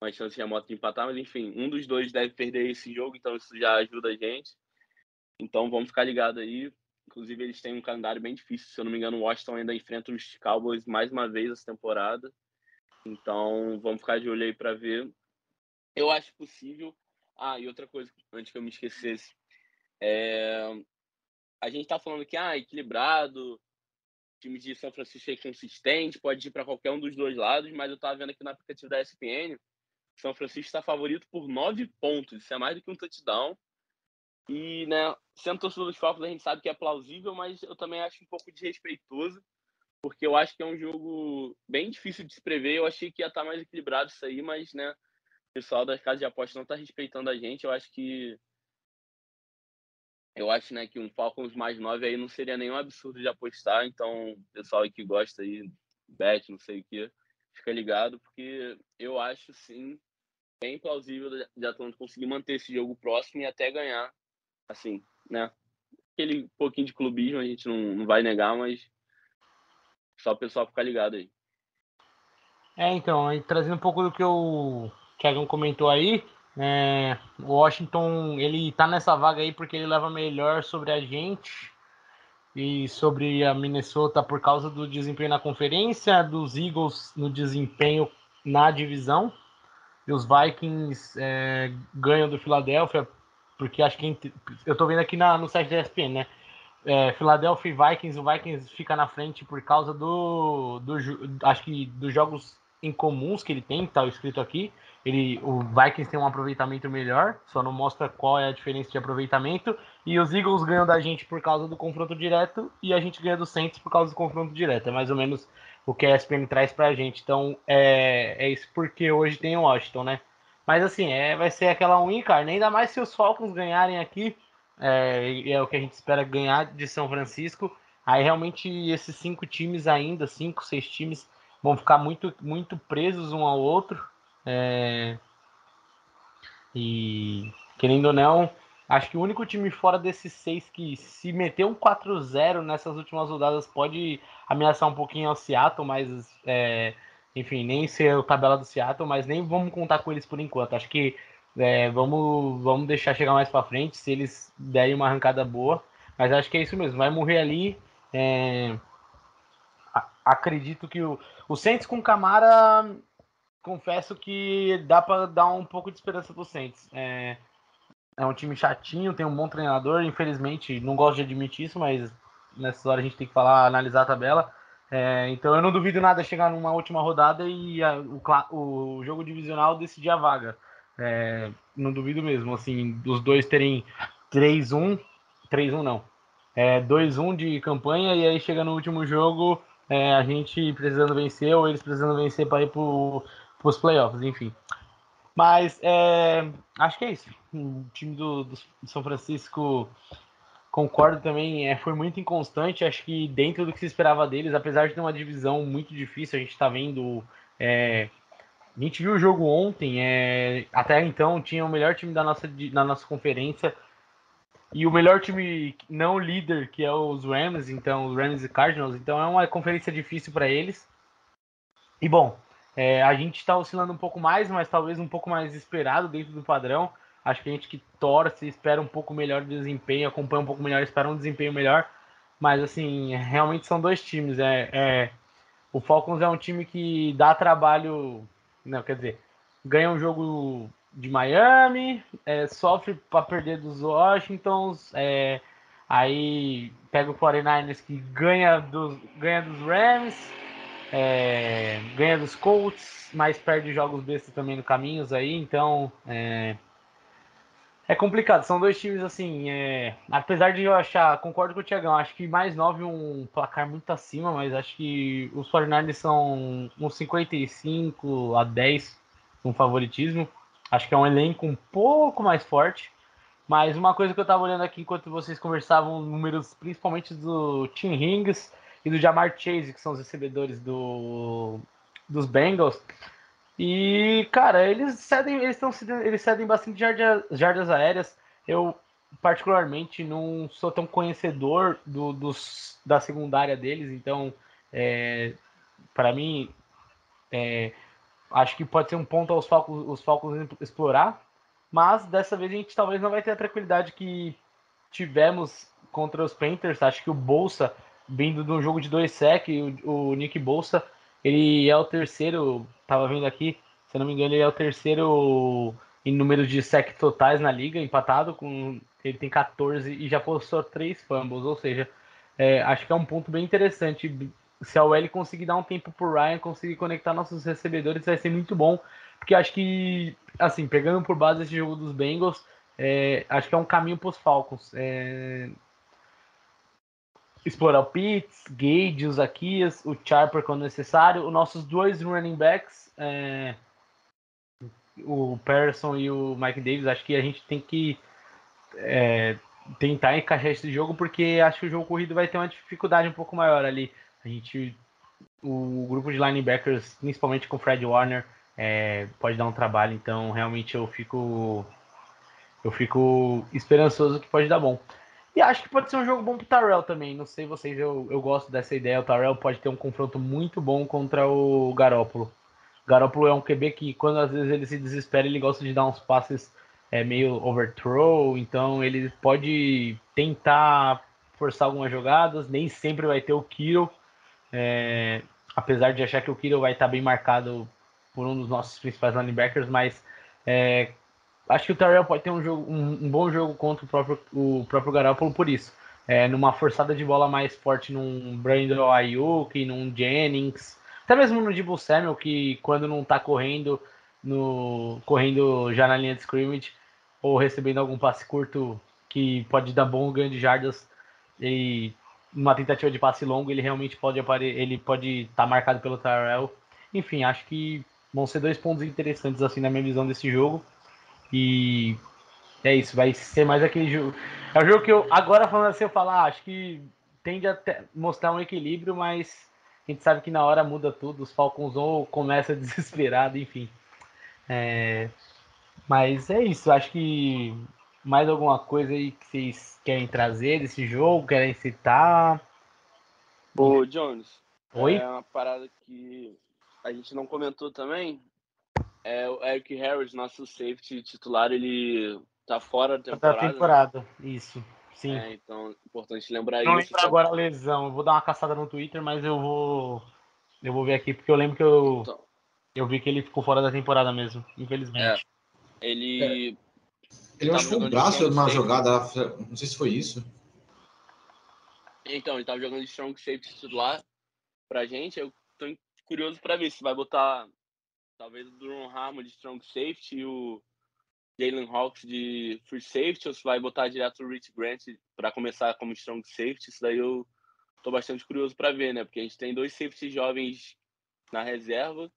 [0.00, 3.36] mais chance remota de empatar, mas enfim, um dos dois deve perder esse jogo, então
[3.36, 4.50] isso já ajuda a gente.
[5.38, 6.72] Então vamos ficar ligado aí.
[7.06, 9.72] Inclusive eles têm um calendário bem difícil, se eu não me engano, o Washington ainda
[9.72, 12.32] enfrenta os Cowboys mais uma vez essa temporada.
[13.06, 15.08] Então vamos ficar de olho aí para ver.
[15.94, 16.92] Eu acho possível
[17.36, 19.34] ah, e outra coisa, antes que eu me esquecesse.
[20.00, 20.70] É...
[21.60, 23.60] A gente tá falando que, ah, equilibrado,
[24.40, 27.90] time de São Francisco é consistente, pode ir para qualquer um dos dois lados, mas
[27.90, 29.58] eu tava vendo aqui no aplicativo da ESPN,
[30.16, 33.56] São Francisco está favorito por nove pontos, isso é mais do que um touchdown.
[34.48, 38.02] E, né, sendo torcedor dos Falcons, a gente sabe que é plausível, mas eu também
[38.02, 39.42] acho um pouco desrespeitoso,
[40.02, 42.76] porque eu acho que é um jogo bem difícil de se prever.
[42.76, 44.94] Eu achei que ia estar tá mais equilibrado isso aí, mas, né,
[45.54, 47.64] pessoal das casas de apostas não está respeitando a gente.
[47.64, 48.38] Eu acho que
[50.36, 53.86] eu acho, né, que um Falcons mais 9 aí não seria nenhum absurdo de apostar.
[53.86, 55.70] Então, pessoal aí que gosta aí,
[56.08, 57.10] bet, não sei o que,
[57.54, 59.96] fica ligado, porque eu acho sim
[60.60, 64.12] bem plausível de Atlanta conseguir manter esse jogo próximo e até ganhar,
[64.68, 65.52] assim, né?
[66.12, 68.90] Aquele pouquinho de clubismo a gente não, não vai negar, mas
[70.20, 71.30] só o pessoal ficar ligado aí.
[72.76, 74.90] É, então, aí, trazendo um pouco do que eu
[75.24, 76.22] Thiagão comentou aí,
[76.54, 81.72] é, Washington ele tá nessa vaga aí porque ele leva melhor sobre a gente
[82.54, 88.06] e sobre a Minnesota por causa do desempenho na conferência, dos Eagles no desempenho
[88.44, 89.32] na divisão
[90.06, 93.08] e os Vikings é, ganham do Philadelphia
[93.56, 94.30] porque acho que
[94.66, 96.26] eu tô vendo aqui na, no site da ESPN, né?
[96.84, 100.98] É, Philadelphia e Vikings, o Vikings fica na frente por causa do, do
[101.44, 104.72] acho que dos jogos incomuns que ele tem, tá escrito aqui,
[105.04, 108.96] ele, o Vikings tem um aproveitamento melhor, só não mostra qual é a diferença de
[108.96, 109.76] aproveitamento.
[110.06, 113.36] E os Eagles ganham da gente por causa do confronto direto e a gente ganha
[113.36, 114.88] do Saints por causa do confronto direto.
[114.88, 115.46] É mais ou menos
[115.84, 117.20] o que a ESPN traz pra gente.
[117.22, 120.20] Então é, é isso porque hoje tem o Washington, né?
[120.66, 122.48] Mas assim, é, vai ser aquela win, cara.
[122.48, 124.34] Ainda mais se os Falcons ganharem aqui.
[124.80, 127.70] É, é o que a gente espera ganhar de São Francisco.
[128.06, 131.28] Aí realmente esses cinco times ainda, cinco, seis times,
[131.64, 133.98] vão ficar muito, muito presos um ao outro.
[134.44, 135.16] É...
[136.74, 138.50] E querendo ou não,
[138.86, 143.30] acho que o único time fora desses seis que se meter um 4-0 nessas últimas
[143.30, 146.92] rodadas pode ameaçar um pouquinho ao Seattle, mas é...
[147.34, 150.74] enfim, nem ser o tabela do Seattle, mas nem vamos contar com eles por enquanto.
[150.76, 151.16] Acho que
[151.56, 155.82] É, vamos, vamos deixar chegar mais para frente, se eles derem uma arrancada boa.
[156.18, 157.78] Mas acho que é isso mesmo, vai morrer ali.
[158.12, 158.76] É,
[160.24, 161.18] acredito que o,
[161.48, 162.96] o Saints com Camara,
[163.62, 166.88] confesso que dá para dar um pouco de esperança pro Saints.
[166.92, 167.36] É,
[168.16, 172.12] é um time chatinho, tem um bom treinador, infelizmente, não gosto de admitir isso, mas
[172.56, 174.52] nessa hora a gente tem que falar, analisar a tabela.
[174.90, 178.20] É, então eu não duvido nada chegar numa última rodada e a, o,
[178.98, 180.56] o, jogo divisional decidir a vaga.
[180.98, 183.84] É, não duvido mesmo, assim, dos dois terem
[184.32, 185.00] 3-1,
[185.50, 186.04] 3-1 não,
[186.54, 191.54] é, 2-1 de campanha e aí chega no último jogo é, a gente precisando vencer
[191.54, 194.52] ou eles precisando vencer para ir para os playoffs, enfim.
[195.34, 197.28] Mas é, acho que é isso.
[197.52, 198.56] O time do, do
[198.86, 199.88] São Francisco
[200.70, 202.84] concordo também, é, foi muito inconstante.
[202.84, 206.38] Acho que dentro do que se esperava deles, apesar de ter uma divisão muito difícil,
[206.38, 207.22] a gente está vendo.
[207.58, 208.08] É,
[208.76, 212.48] a gente viu o jogo ontem, é, até então tinha o melhor time da nossa,
[212.48, 213.72] da nossa conferência
[214.74, 218.96] e o melhor time não líder, que é os Rams, então os Rams e Cardinals.
[218.96, 220.86] Então é uma conferência difícil para eles.
[222.02, 222.36] E bom,
[222.76, 226.32] é, a gente está oscilando um pouco mais, mas talvez um pouco mais esperado dentro
[226.32, 226.90] do padrão.
[227.24, 230.62] Acho que a gente que torce, espera um pouco melhor de desempenho, acompanha um pouco
[230.62, 231.88] melhor, espera um desempenho melhor.
[232.40, 234.40] Mas, assim, realmente são dois times.
[234.40, 235.10] É, é,
[235.72, 238.28] o Falcons é um time que dá trabalho.
[238.64, 239.20] Não, quer dizer,
[239.64, 245.40] ganha um jogo de Miami, é, sofre para perder dos Washingtons, é,
[245.88, 250.32] aí pega o 49ers que ganha dos, ganha dos Rams,
[250.92, 256.56] é, ganha dos Colts, mas perde jogos bestas também no caminhos aí, então é,
[257.86, 259.50] é complicado, são dois times assim.
[259.50, 259.94] É...
[260.10, 263.90] Apesar de eu achar, concordo com o Tiagão, acho que mais 9 um placar muito
[263.90, 268.98] acima, mas acho que os 49ers são uns 55 a 10
[269.42, 270.26] com favoritismo.
[270.70, 272.90] Acho que é um elenco um pouco mais forte.
[273.46, 277.92] Mas uma coisa que eu estava olhando aqui enquanto vocês conversavam, números principalmente do Tim
[277.92, 278.52] Hings
[278.84, 281.60] e do Jamar Chase, que são os recebedores do,
[282.08, 282.80] dos Bengals.
[283.58, 288.16] E, cara, eles cedem, eles estão eles cedem bastante jardas, jardas aéreas.
[288.48, 288.74] Eu
[289.20, 294.32] particularmente não sou tão conhecedor do, dos, da secundária deles, então
[294.72, 295.34] é,
[295.94, 296.50] para mim
[297.30, 297.72] é,
[298.34, 301.22] acho que pode ser um ponto aos Falcons, os explorar,
[301.70, 304.36] mas dessa vez a gente talvez não vai ter a tranquilidade que
[304.90, 306.82] tivemos contra os Panthers.
[306.82, 307.72] Acho que o Bolsa,
[308.08, 309.46] vindo de um jogo de dois sec,
[309.84, 310.84] o, o Nick Bolsa,
[311.22, 315.74] ele é o terceiro Tava vendo aqui, se não me engano, ele é o terceiro
[316.04, 318.80] em número de sec totais na liga, empatado com.
[319.02, 321.88] Ele tem 14 e já postou três fumbles, ou seja,
[322.38, 324.08] é, acho que é um ponto bem interessante.
[324.64, 328.30] Se a OL conseguir dar um tempo pro Ryan, conseguir conectar nossos recebedores, vai ser
[328.30, 328.78] muito bom.
[329.18, 332.44] Porque acho que, assim, pegando por base esse jogo dos Bengals,
[332.78, 334.72] é, acho que é um caminho para os Falcons.
[334.74, 335.48] É,
[337.44, 341.26] explorar o Pitts, Gage, o Zaquias, o Charper quando necessário.
[341.26, 343.54] Os nossos dois running backs, é,
[345.04, 347.98] o Patterson e o Mike Davis, acho que a gente tem que
[348.76, 349.36] é,
[349.78, 353.12] tentar encaixar esse jogo, porque acho que o jogo corrido vai ter uma dificuldade um
[353.12, 353.92] pouco maior ali.
[354.24, 354.74] A gente,
[355.42, 358.24] o grupo de linebackers, principalmente com o Fred Warner,
[358.56, 361.64] é, pode dar um trabalho, então realmente eu fico
[362.64, 364.80] eu fico esperançoso que pode dar bom.
[365.36, 367.14] E acho que pode ser um jogo bom pro Tarell também.
[367.14, 369.00] Não sei vocês, eu, eu gosto dessa ideia.
[369.00, 372.32] O Tarell pode ter um confronto muito bom contra o Garópolo.
[372.84, 375.72] O Garópolo é um QB que, quando às vezes ele se desespera, ele gosta de
[375.72, 376.52] dar uns passes
[376.90, 378.38] é, meio overthrow.
[378.38, 381.04] Então ele pode tentar
[381.36, 382.48] forçar algumas jogadas.
[382.48, 383.90] Nem sempre vai ter o Kiro.
[384.56, 385.20] É,
[385.56, 387.68] apesar de achar que o Kiro vai estar bem marcado
[388.14, 390.00] por um dos nossos principais linebackers, mas
[390.46, 390.92] é,
[391.48, 394.18] acho que o Terrell pode ter um, jogo, um, um, bom jogo contra o próprio,
[394.32, 395.74] o próprio Garoppolo por isso.
[396.06, 401.52] É, numa forçada de bola mais forte num Brandon Ayuk, num Jennings, até mesmo no
[401.52, 403.80] Debo Samuel, que quando não tá correndo,
[404.22, 406.72] no, correndo já na linha de scrimmage,
[407.20, 410.88] ou recebendo algum passe curto que pode dar bom ganho de jardas,
[411.40, 411.92] e
[412.34, 415.98] numa tentativa de passe longo, ele realmente pode aparecer, ele pode estar tá marcado pelo
[415.98, 416.52] Tyrell.
[416.92, 420.64] Enfim, acho que vão ser dois pontos interessantes assim na minha visão desse jogo.
[421.32, 421.96] E
[422.62, 424.14] é isso, vai ser mais aquele jogo.
[424.54, 426.82] É um jogo que eu, agora falando assim, eu falar, ah, acho que
[427.22, 427.58] tende a
[427.94, 429.48] mostrar um equilíbrio, mas
[429.86, 431.22] a gente sabe que na hora muda tudo.
[431.22, 433.68] Os Falcons ou começa desesperado, enfim.
[434.48, 435.08] É,
[435.88, 437.54] mas é isso, acho que
[438.04, 442.40] mais alguma coisa aí que vocês querem trazer desse jogo, querem citar?
[443.56, 444.40] Ô, Jones.
[444.74, 444.96] Oi?
[444.96, 446.36] É uma parada que
[446.84, 448.20] a gente não comentou também,
[449.06, 453.42] É, o Eric Harris, nosso safety titular, ele tá fora da Da temporada.
[453.46, 453.52] né?
[453.52, 454.64] temporada, isso.
[454.94, 455.14] Sim.
[455.14, 456.90] É, então, importante lembrar Não isso.
[456.94, 457.84] lembro agora a lesão.
[457.86, 460.02] Eu vou dar uma caçada no Twitter, mas eu vou.
[460.62, 462.18] Eu vou ver aqui, porque eu lembro que eu, Então,
[462.74, 465.26] eu vi que ele ficou fora da temporada mesmo, infelizmente.
[465.82, 466.56] ele
[467.40, 469.00] Ele Tava machucou o braço numa jogada,
[469.48, 470.24] não sei se foi isso.
[472.06, 474.04] Então, ele tava jogando de strong safety titular
[474.68, 475.18] pra gente.
[475.18, 475.66] Eu tô
[476.06, 477.48] curioso pra ver se vai botar
[478.18, 480.62] talvez o Duron Harmon de strong safety e o
[481.38, 484.82] Jalen Hawks de free safety ou se vai botar direto o Rich Grant
[485.16, 486.70] pra começar como strong safety.
[486.70, 487.26] Isso daí eu
[487.82, 489.04] tô bastante curioso pra ver, né?
[489.04, 490.76] Porque a gente tem dois safeties jovens
[491.32, 492.10] na reserva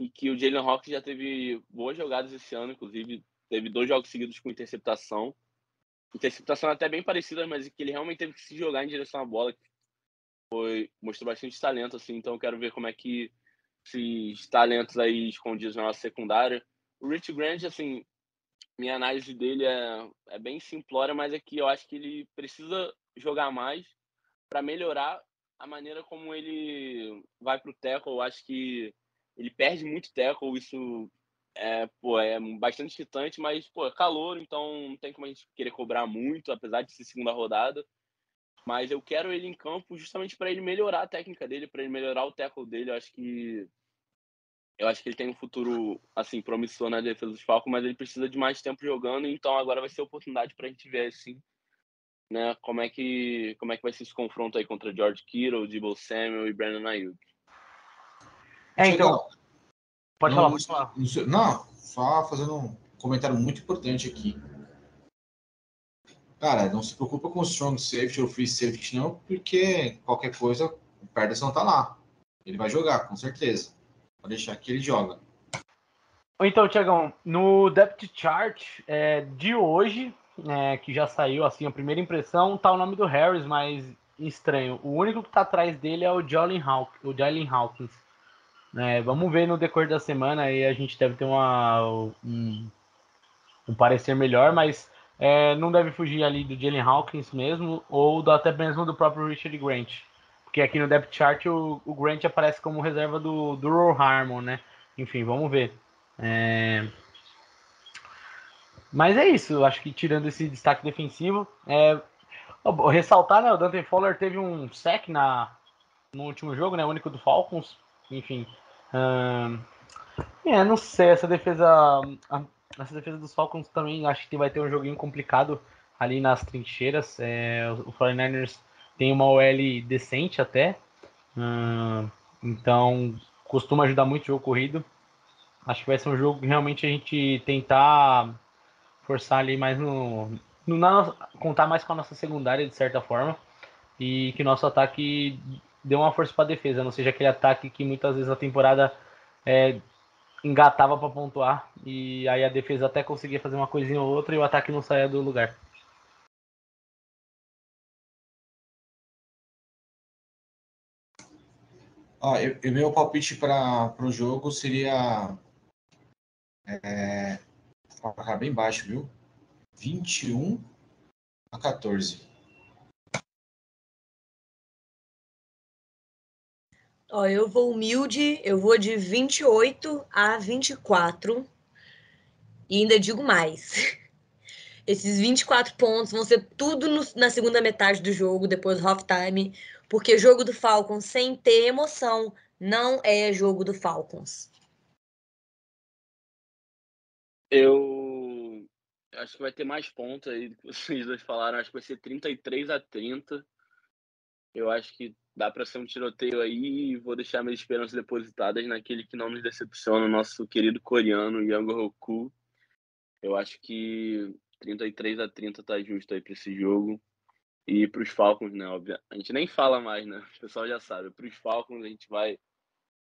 [0.00, 4.08] e que o Jalen Hawks já teve boas jogadas esse ano, inclusive teve dois jogos
[4.08, 5.34] seguidos com interceptação
[6.14, 9.24] interceptação até bem parecida, mas que ele realmente teve que se jogar em direção à
[9.24, 9.54] bola.
[10.52, 13.32] Foi, mostrou bastante talento, assim, então eu quero ver como é que
[13.84, 16.64] esses talentos aí escondidos na nossa secundária.
[17.00, 18.04] O Rich Grant, assim,
[18.78, 22.92] minha análise dele é, é bem simplória, mas é que eu acho que ele precisa
[23.16, 23.86] jogar mais
[24.48, 25.20] para melhorar
[25.58, 28.12] a maneira como ele vai pro tackle.
[28.12, 28.94] Eu acho que
[29.36, 31.10] ele perde muito tackle, isso
[31.54, 35.46] é, pô, é bastante irritante, mas, pô, é calor, então não tem como a gente
[35.54, 37.84] querer cobrar muito, apesar de ser segunda rodada.
[38.66, 41.90] Mas eu quero ele em campo justamente para ele melhorar a técnica dele, para ele
[41.90, 42.90] melhorar o tackle dele.
[42.90, 43.68] Eu acho que
[44.78, 47.94] eu acho que ele tem um futuro assim promissor na defesa dos Falcons, mas ele
[47.94, 51.06] precisa de mais tempo jogando, então agora vai ser a oportunidade para a gente ver
[51.06, 51.40] assim,
[52.30, 55.68] né, como é que como é que vai ser esse confronto aí contra George Kittle,
[55.68, 57.18] Debo Samuel e Brandon Ayuk.
[58.76, 59.41] É, então, Chegou.
[60.22, 61.26] Pode não, falar, pode falar.
[61.26, 64.40] Não, só fazendo um comentário muito importante aqui.
[66.38, 70.66] Cara, não se preocupa com o strong safety ou free safety não, porque qualquer coisa,
[70.66, 71.98] o Pederson tá lá.
[72.46, 73.72] Ele vai jogar, com certeza.
[74.20, 75.18] Pode deixar que ele joga.
[76.40, 80.12] Então, Tiagão, no depth chart é, de hoje,
[80.48, 83.84] é, que já saiu assim a primeira impressão, tá o nome do Harris, mas
[84.18, 84.80] estranho.
[84.82, 88.01] O único que tá atrás dele é o Jalen, Hawk, o Jalen Hawkins.
[88.76, 91.82] É, vamos ver no decorrer da semana aí a gente deve ter uma,
[92.24, 92.66] um,
[93.68, 98.30] um parecer melhor, mas é, não deve fugir ali do Jalen Hawkins mesmo, ou do,
[98.30, 100.00] até mesmo do próprio Richard Grant.
[100.44, 104.40] Porque aqui no depth chart o, o Grant aparece como reserva do, do Roll Harmon,
[104.40, 104.60] né?
[104.98, 105.72] Enfim, vamos ver.
[106.18, 106.86] É,
[108.92, 111.98] Mas é isso, acho que tirando esse destaque defensivo, é...
[112.90, 115.50] ressaltar, né, o Dante Fowler teve um sec na...
[116.12, 117.78] no último jogo, né, único do Falcons,
[118.10, 118.46] enfim.
[120.44, 121.66] É, não sei, essa defesa,
[122.30, 122.42] a-
[122.78, 125.60] essa defesa dos Falcons também acho que vai ter um joguinho complicado
[125.98, 127.18] ali nas trincheiras.
[127.20, 128.58] É, o 49ers
[128.98, 130.76] tem uma OL decente até,
[132.42, 133.14] então
[133.44, 134.84] costuma ajudar muito o jogo corrido.
[135.66, 138.34] Acho que vai ser um jogo que realmente a gente tentar
[139.02, 140.30] forçar ali mais no,
[140.66, 143.36] no na contar mais com a nossa secundária de certa forma
[144.00, 145.38] e que nosso ataque
[145.84, 148.92] dê uma força para a defesa, não seja aquele ataque que muitas vezes a temporada
[149.44, 149.80] é,
[150.44, 154.38] engatava para pontuar e aí a defesa até conseguia fazer uma coisinha ou outra e
[154.38, 155.56] o ataque não saía do lugar.
[162.20, 165.36] Ó, eu, eu- meu palpite para o jogo seria.
[166.64, 167.38] É,
[168.38, 169.08] bem baixo, viu?
[169.74, 170.62] 21
[171.50, 172.31] a 14.
[177.14, 181.46] Ó, eu vou humilde, eu vou de 28 a 24.
[182.70, 183.98] E ainda digo mais.
[184.86, 189.54] Esses 24 pontos vão ser tudo no- na segunda metade do jogo, depois do halftime,
[189.90, 194.50] porque jogo do Falcons sem ter emoção não é jogo do Falcons.
[197.50, 198.66] Eu
[199.16, 201.58] acho que vai ter mais pontos aí do que vocês dois falaram.
[201.58, 203.44] Acho que vai ser 33 a 30.
[204.54, 208.66] Eu acho que dá para ser um tiroteio aí e vou deixar minhas esperanças depositadas
[208.66, 212.32] naquele que não nos decepciona, o nosso querido coreano Yang Roku.
[213.22, 217.00] Eu acho que 33 a 30 tá justo aí para esse jogo.
[217.66, 218.66] E para os Falcons, né?
[218.66, 218.98] Óbvio.
[219.08, 220.18] A gente nem fala mais, né?
[220.36, 221.10] O pessoal já sabe.
[221.10, 222.36] Para os Falcons, a gente vai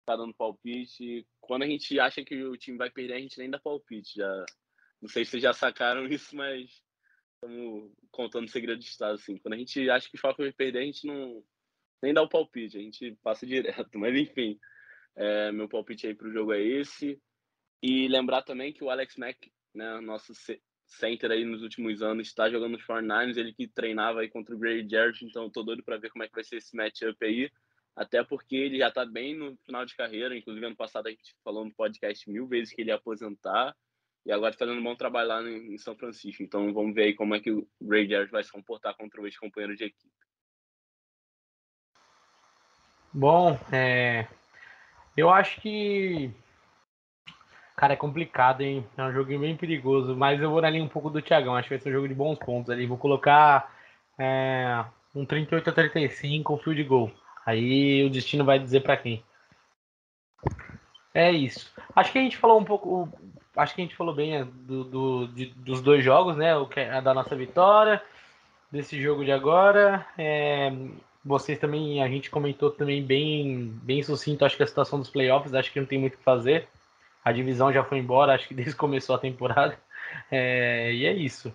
[0.02, 1.26] ficar dando palpite.
[1.40, 4.16] Quando a gente acha que o time vai perder, a gente nem dá palpite.
[4.18, 4.46] Já...
[5.02, 6.82] Não sei se vocês já sacaram isso, mas
[7.36, 9.16] estamos contando segredo de Estado.
[9.16, 9.38] Assim.
[9.38, 11.42] Quando a gente acha que o Falcons vai perder, a gente não
[12.02, 13.98] nem dá o palpite, a gente passa direto.
[14.00, 14.60] Mas enfim,
[15.16, 17.20] é, meu palpite aí para o jogo é esse.
[17.82, 22.28] E lembrar também que o Alex Mack, né, nosso ce- center aí nos últimos anos,
[22.28, 25.64] está jogando nos 49ers, ele que treinava aí contra o Gray Jarrett, então eu tô
[25.64, 27.50] doido para ver como é que vai ser esse matchup aí.
[27.96, 30.36] até porque ele já está bem no final de carreira.
[30.38, 33.76] Inclusive, ano passado a gente falou no podcast mil vezes que ele ia aposentar
[34.26, 36.44] e agora está fazendo um bom trabalho lá em São Francisco.
[36.44, 39.26] Então, vamos ver aí como é que o Ray Jarrett vai se comportar contra o
[39.28, 40.14] ex-companheiro de equipe.
[43.14, 44.28] Bom, é...
[45.18, 46.32] eu acho que.
[47.76, 48.86] Cara, é complicado, hein?
[48.98, 51.56] É um jogo bem perigoso, mas eu vou na linha um pouco do Thiagão.
[51.56, 52.86] Acho que vai ser um jogo de bons pontos ali.
[52.86, 53.74] Vou colocar
[54.18, 54.84] é...
[55.16, 57.12] um 38 a 35, um field goal.
[57.46, 59.24] Aí o destino vai dizer para quem.
[61.14, 61.74] É isso.
[61.96, 63.10] Acho que a gente falou um pouco.
[63.56, 66.56] Acho que a gente falou bem é, do, do de, dos dois jogos, né?
[66.56, 68.02] O que é da nossa vitória,
[68.72, 70.06] desse jogo de agora.
[70.18, 70.72] É,
[71.30, 75.54] vocês também, a gente comentou também bem, bem sucinto, acho que a situação dos playoffs,
[75.54, 76.68] acho que não tem muito o que fazer.
[77.24, 79.80] A divisão já foi embora, acho que desde que começou a temporada.
[80.32, 81.54] É, e é isso.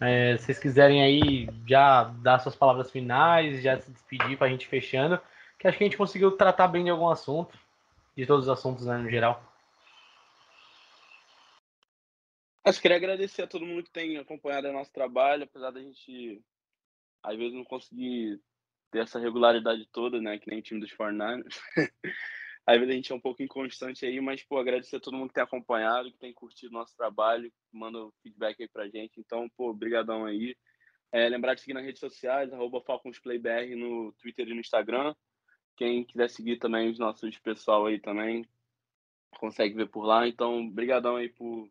[0.00, 4.50] É, se vocês quiserem aí já dar suas palavras finais, já se despedir para a
[4.50, 5.20] gente fechando
[5.64, 7.58] que acho que a gente conseguiu tratar bem de algum assunto,
[8.14, 9.42] de todos os assuntos né, no geral.
[12.62, 15.80] Acho que queria agradecer a todo mundo que tem acompanhado o nosso trabalho, apesar da
[15.80, 16.42] gente
[17.22, 18.38] às vezes não conseguir
[18.94, 21.42] ter essa regularidade toda, né, que nem o time dos 49
[22.64, 25.28] às vezes a gente é um pouco inconstante aí, mas, pô, agradecer a todo mundo
[25.28, 29.20] que tem acompanhado, que tem curtido o nosso trabalho, manda feedback aí pra gente.
[29.20, 30.56] Então, pô, brigadão aí.
[31.12, 35.14] É, lembrar de seguir nas redes sociais, arroba FalconsPlayBR no Twitter e no Instagram.
[35.76, 38.46] Quem quiser seguir também os nossos pessoal aí também
[39.38, 40.26] consegue ver por lá.
[40.26, 41.68] Então, brigadão aí por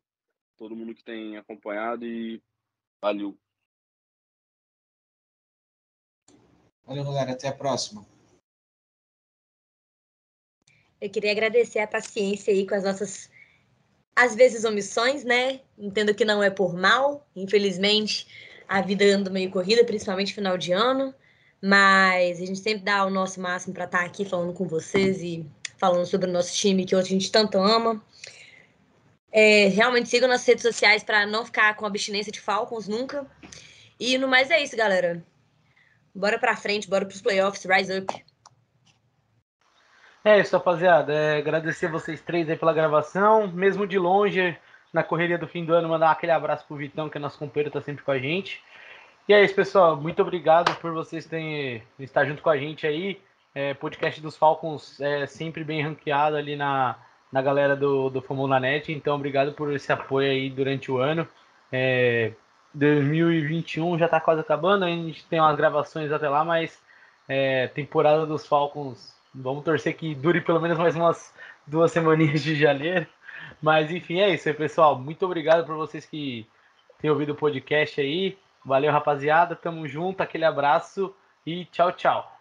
[0.57, 2.39] todo mundo que tem acompanhado e
[3.01, 3.35] valeu.
[6.85, 7.31] Valeu, galera.
[7.31, 8.05] Até a próxima.
[10.99, 13.29] Eu queria agradecer a paciência aí com as nossas,
[14.15, 15.59] às vezes, omissões, né?
[15.77, 17.27] Entendo que não é por mal.
[17.35, 18.27] Infelizmente,
[18.67, 21.13] a vida anda meio corrida, principalmente final de ano.
[21.61, 25.21] Mas a gente sempre dá o nosso máximo para estar tá aqui falando com vocês
[25.21, 25.45] e
[25.77, 28.01] falando sobre o nosso time que hoje a gente tanto ama.
[29.31, 33.25] É, realmente sigam nas redes sociais para não ficar com abstinência de Falcons nunca.
[33.99, 35.23] E no mais é isso, galera.
[36.15, 38.25] Bora pra frente, bora pros playoffs, rise up.
[40.23, 41.11] É isso, rapaziada.
[41.11, 43.47] É, agradecer vocês três aí pela gravação.
[43.47, 44.57] Mesmo de longe,
[44.93, 47.71] na correria do fim do ano, mandar aquele abraço pro Vitão, que é nosso companheiro,
[47.71, 48.63] tá sempre com a gente.
[49.27, 49.97] E é isso, pessoal.
[49.97, 53.19] Muito obrigado por vocês terem estar junto com a gente aí.
[53.55, 56.95] É, podcast dos Falcons é sempre bem ranqueado ali na,
[57.31, 58.91] na galera do, do Fórmula Net.
[58.91, 61.27] Então, obrigado por esse apoio aí durante o ano.
[61.71, 62.31] É,
[62.73, 66.81] 2021 já está quase acabando, a gente tem umas gravações até lá, mas
[67.27, 71.33] é, temporada dos Falcons, vamos torcer que dure pelo menos mais umas
[71.65, 73.07] duas semaninhas de janeiro.
[73.61, 74.97] Mas enfim, é isso aí, pessoal.
[74.97, 76.47] Muito obrigado por vocês que
[76.99, 78.37] têm ouvido o podcast aí.
[78.65, 79.55] Valeu, rapaziada.
[79.55, 80.21] Tamo junto.
[80.21, 81.13] Aquele abraço
[81.45, 82.32] e tchau, tchau.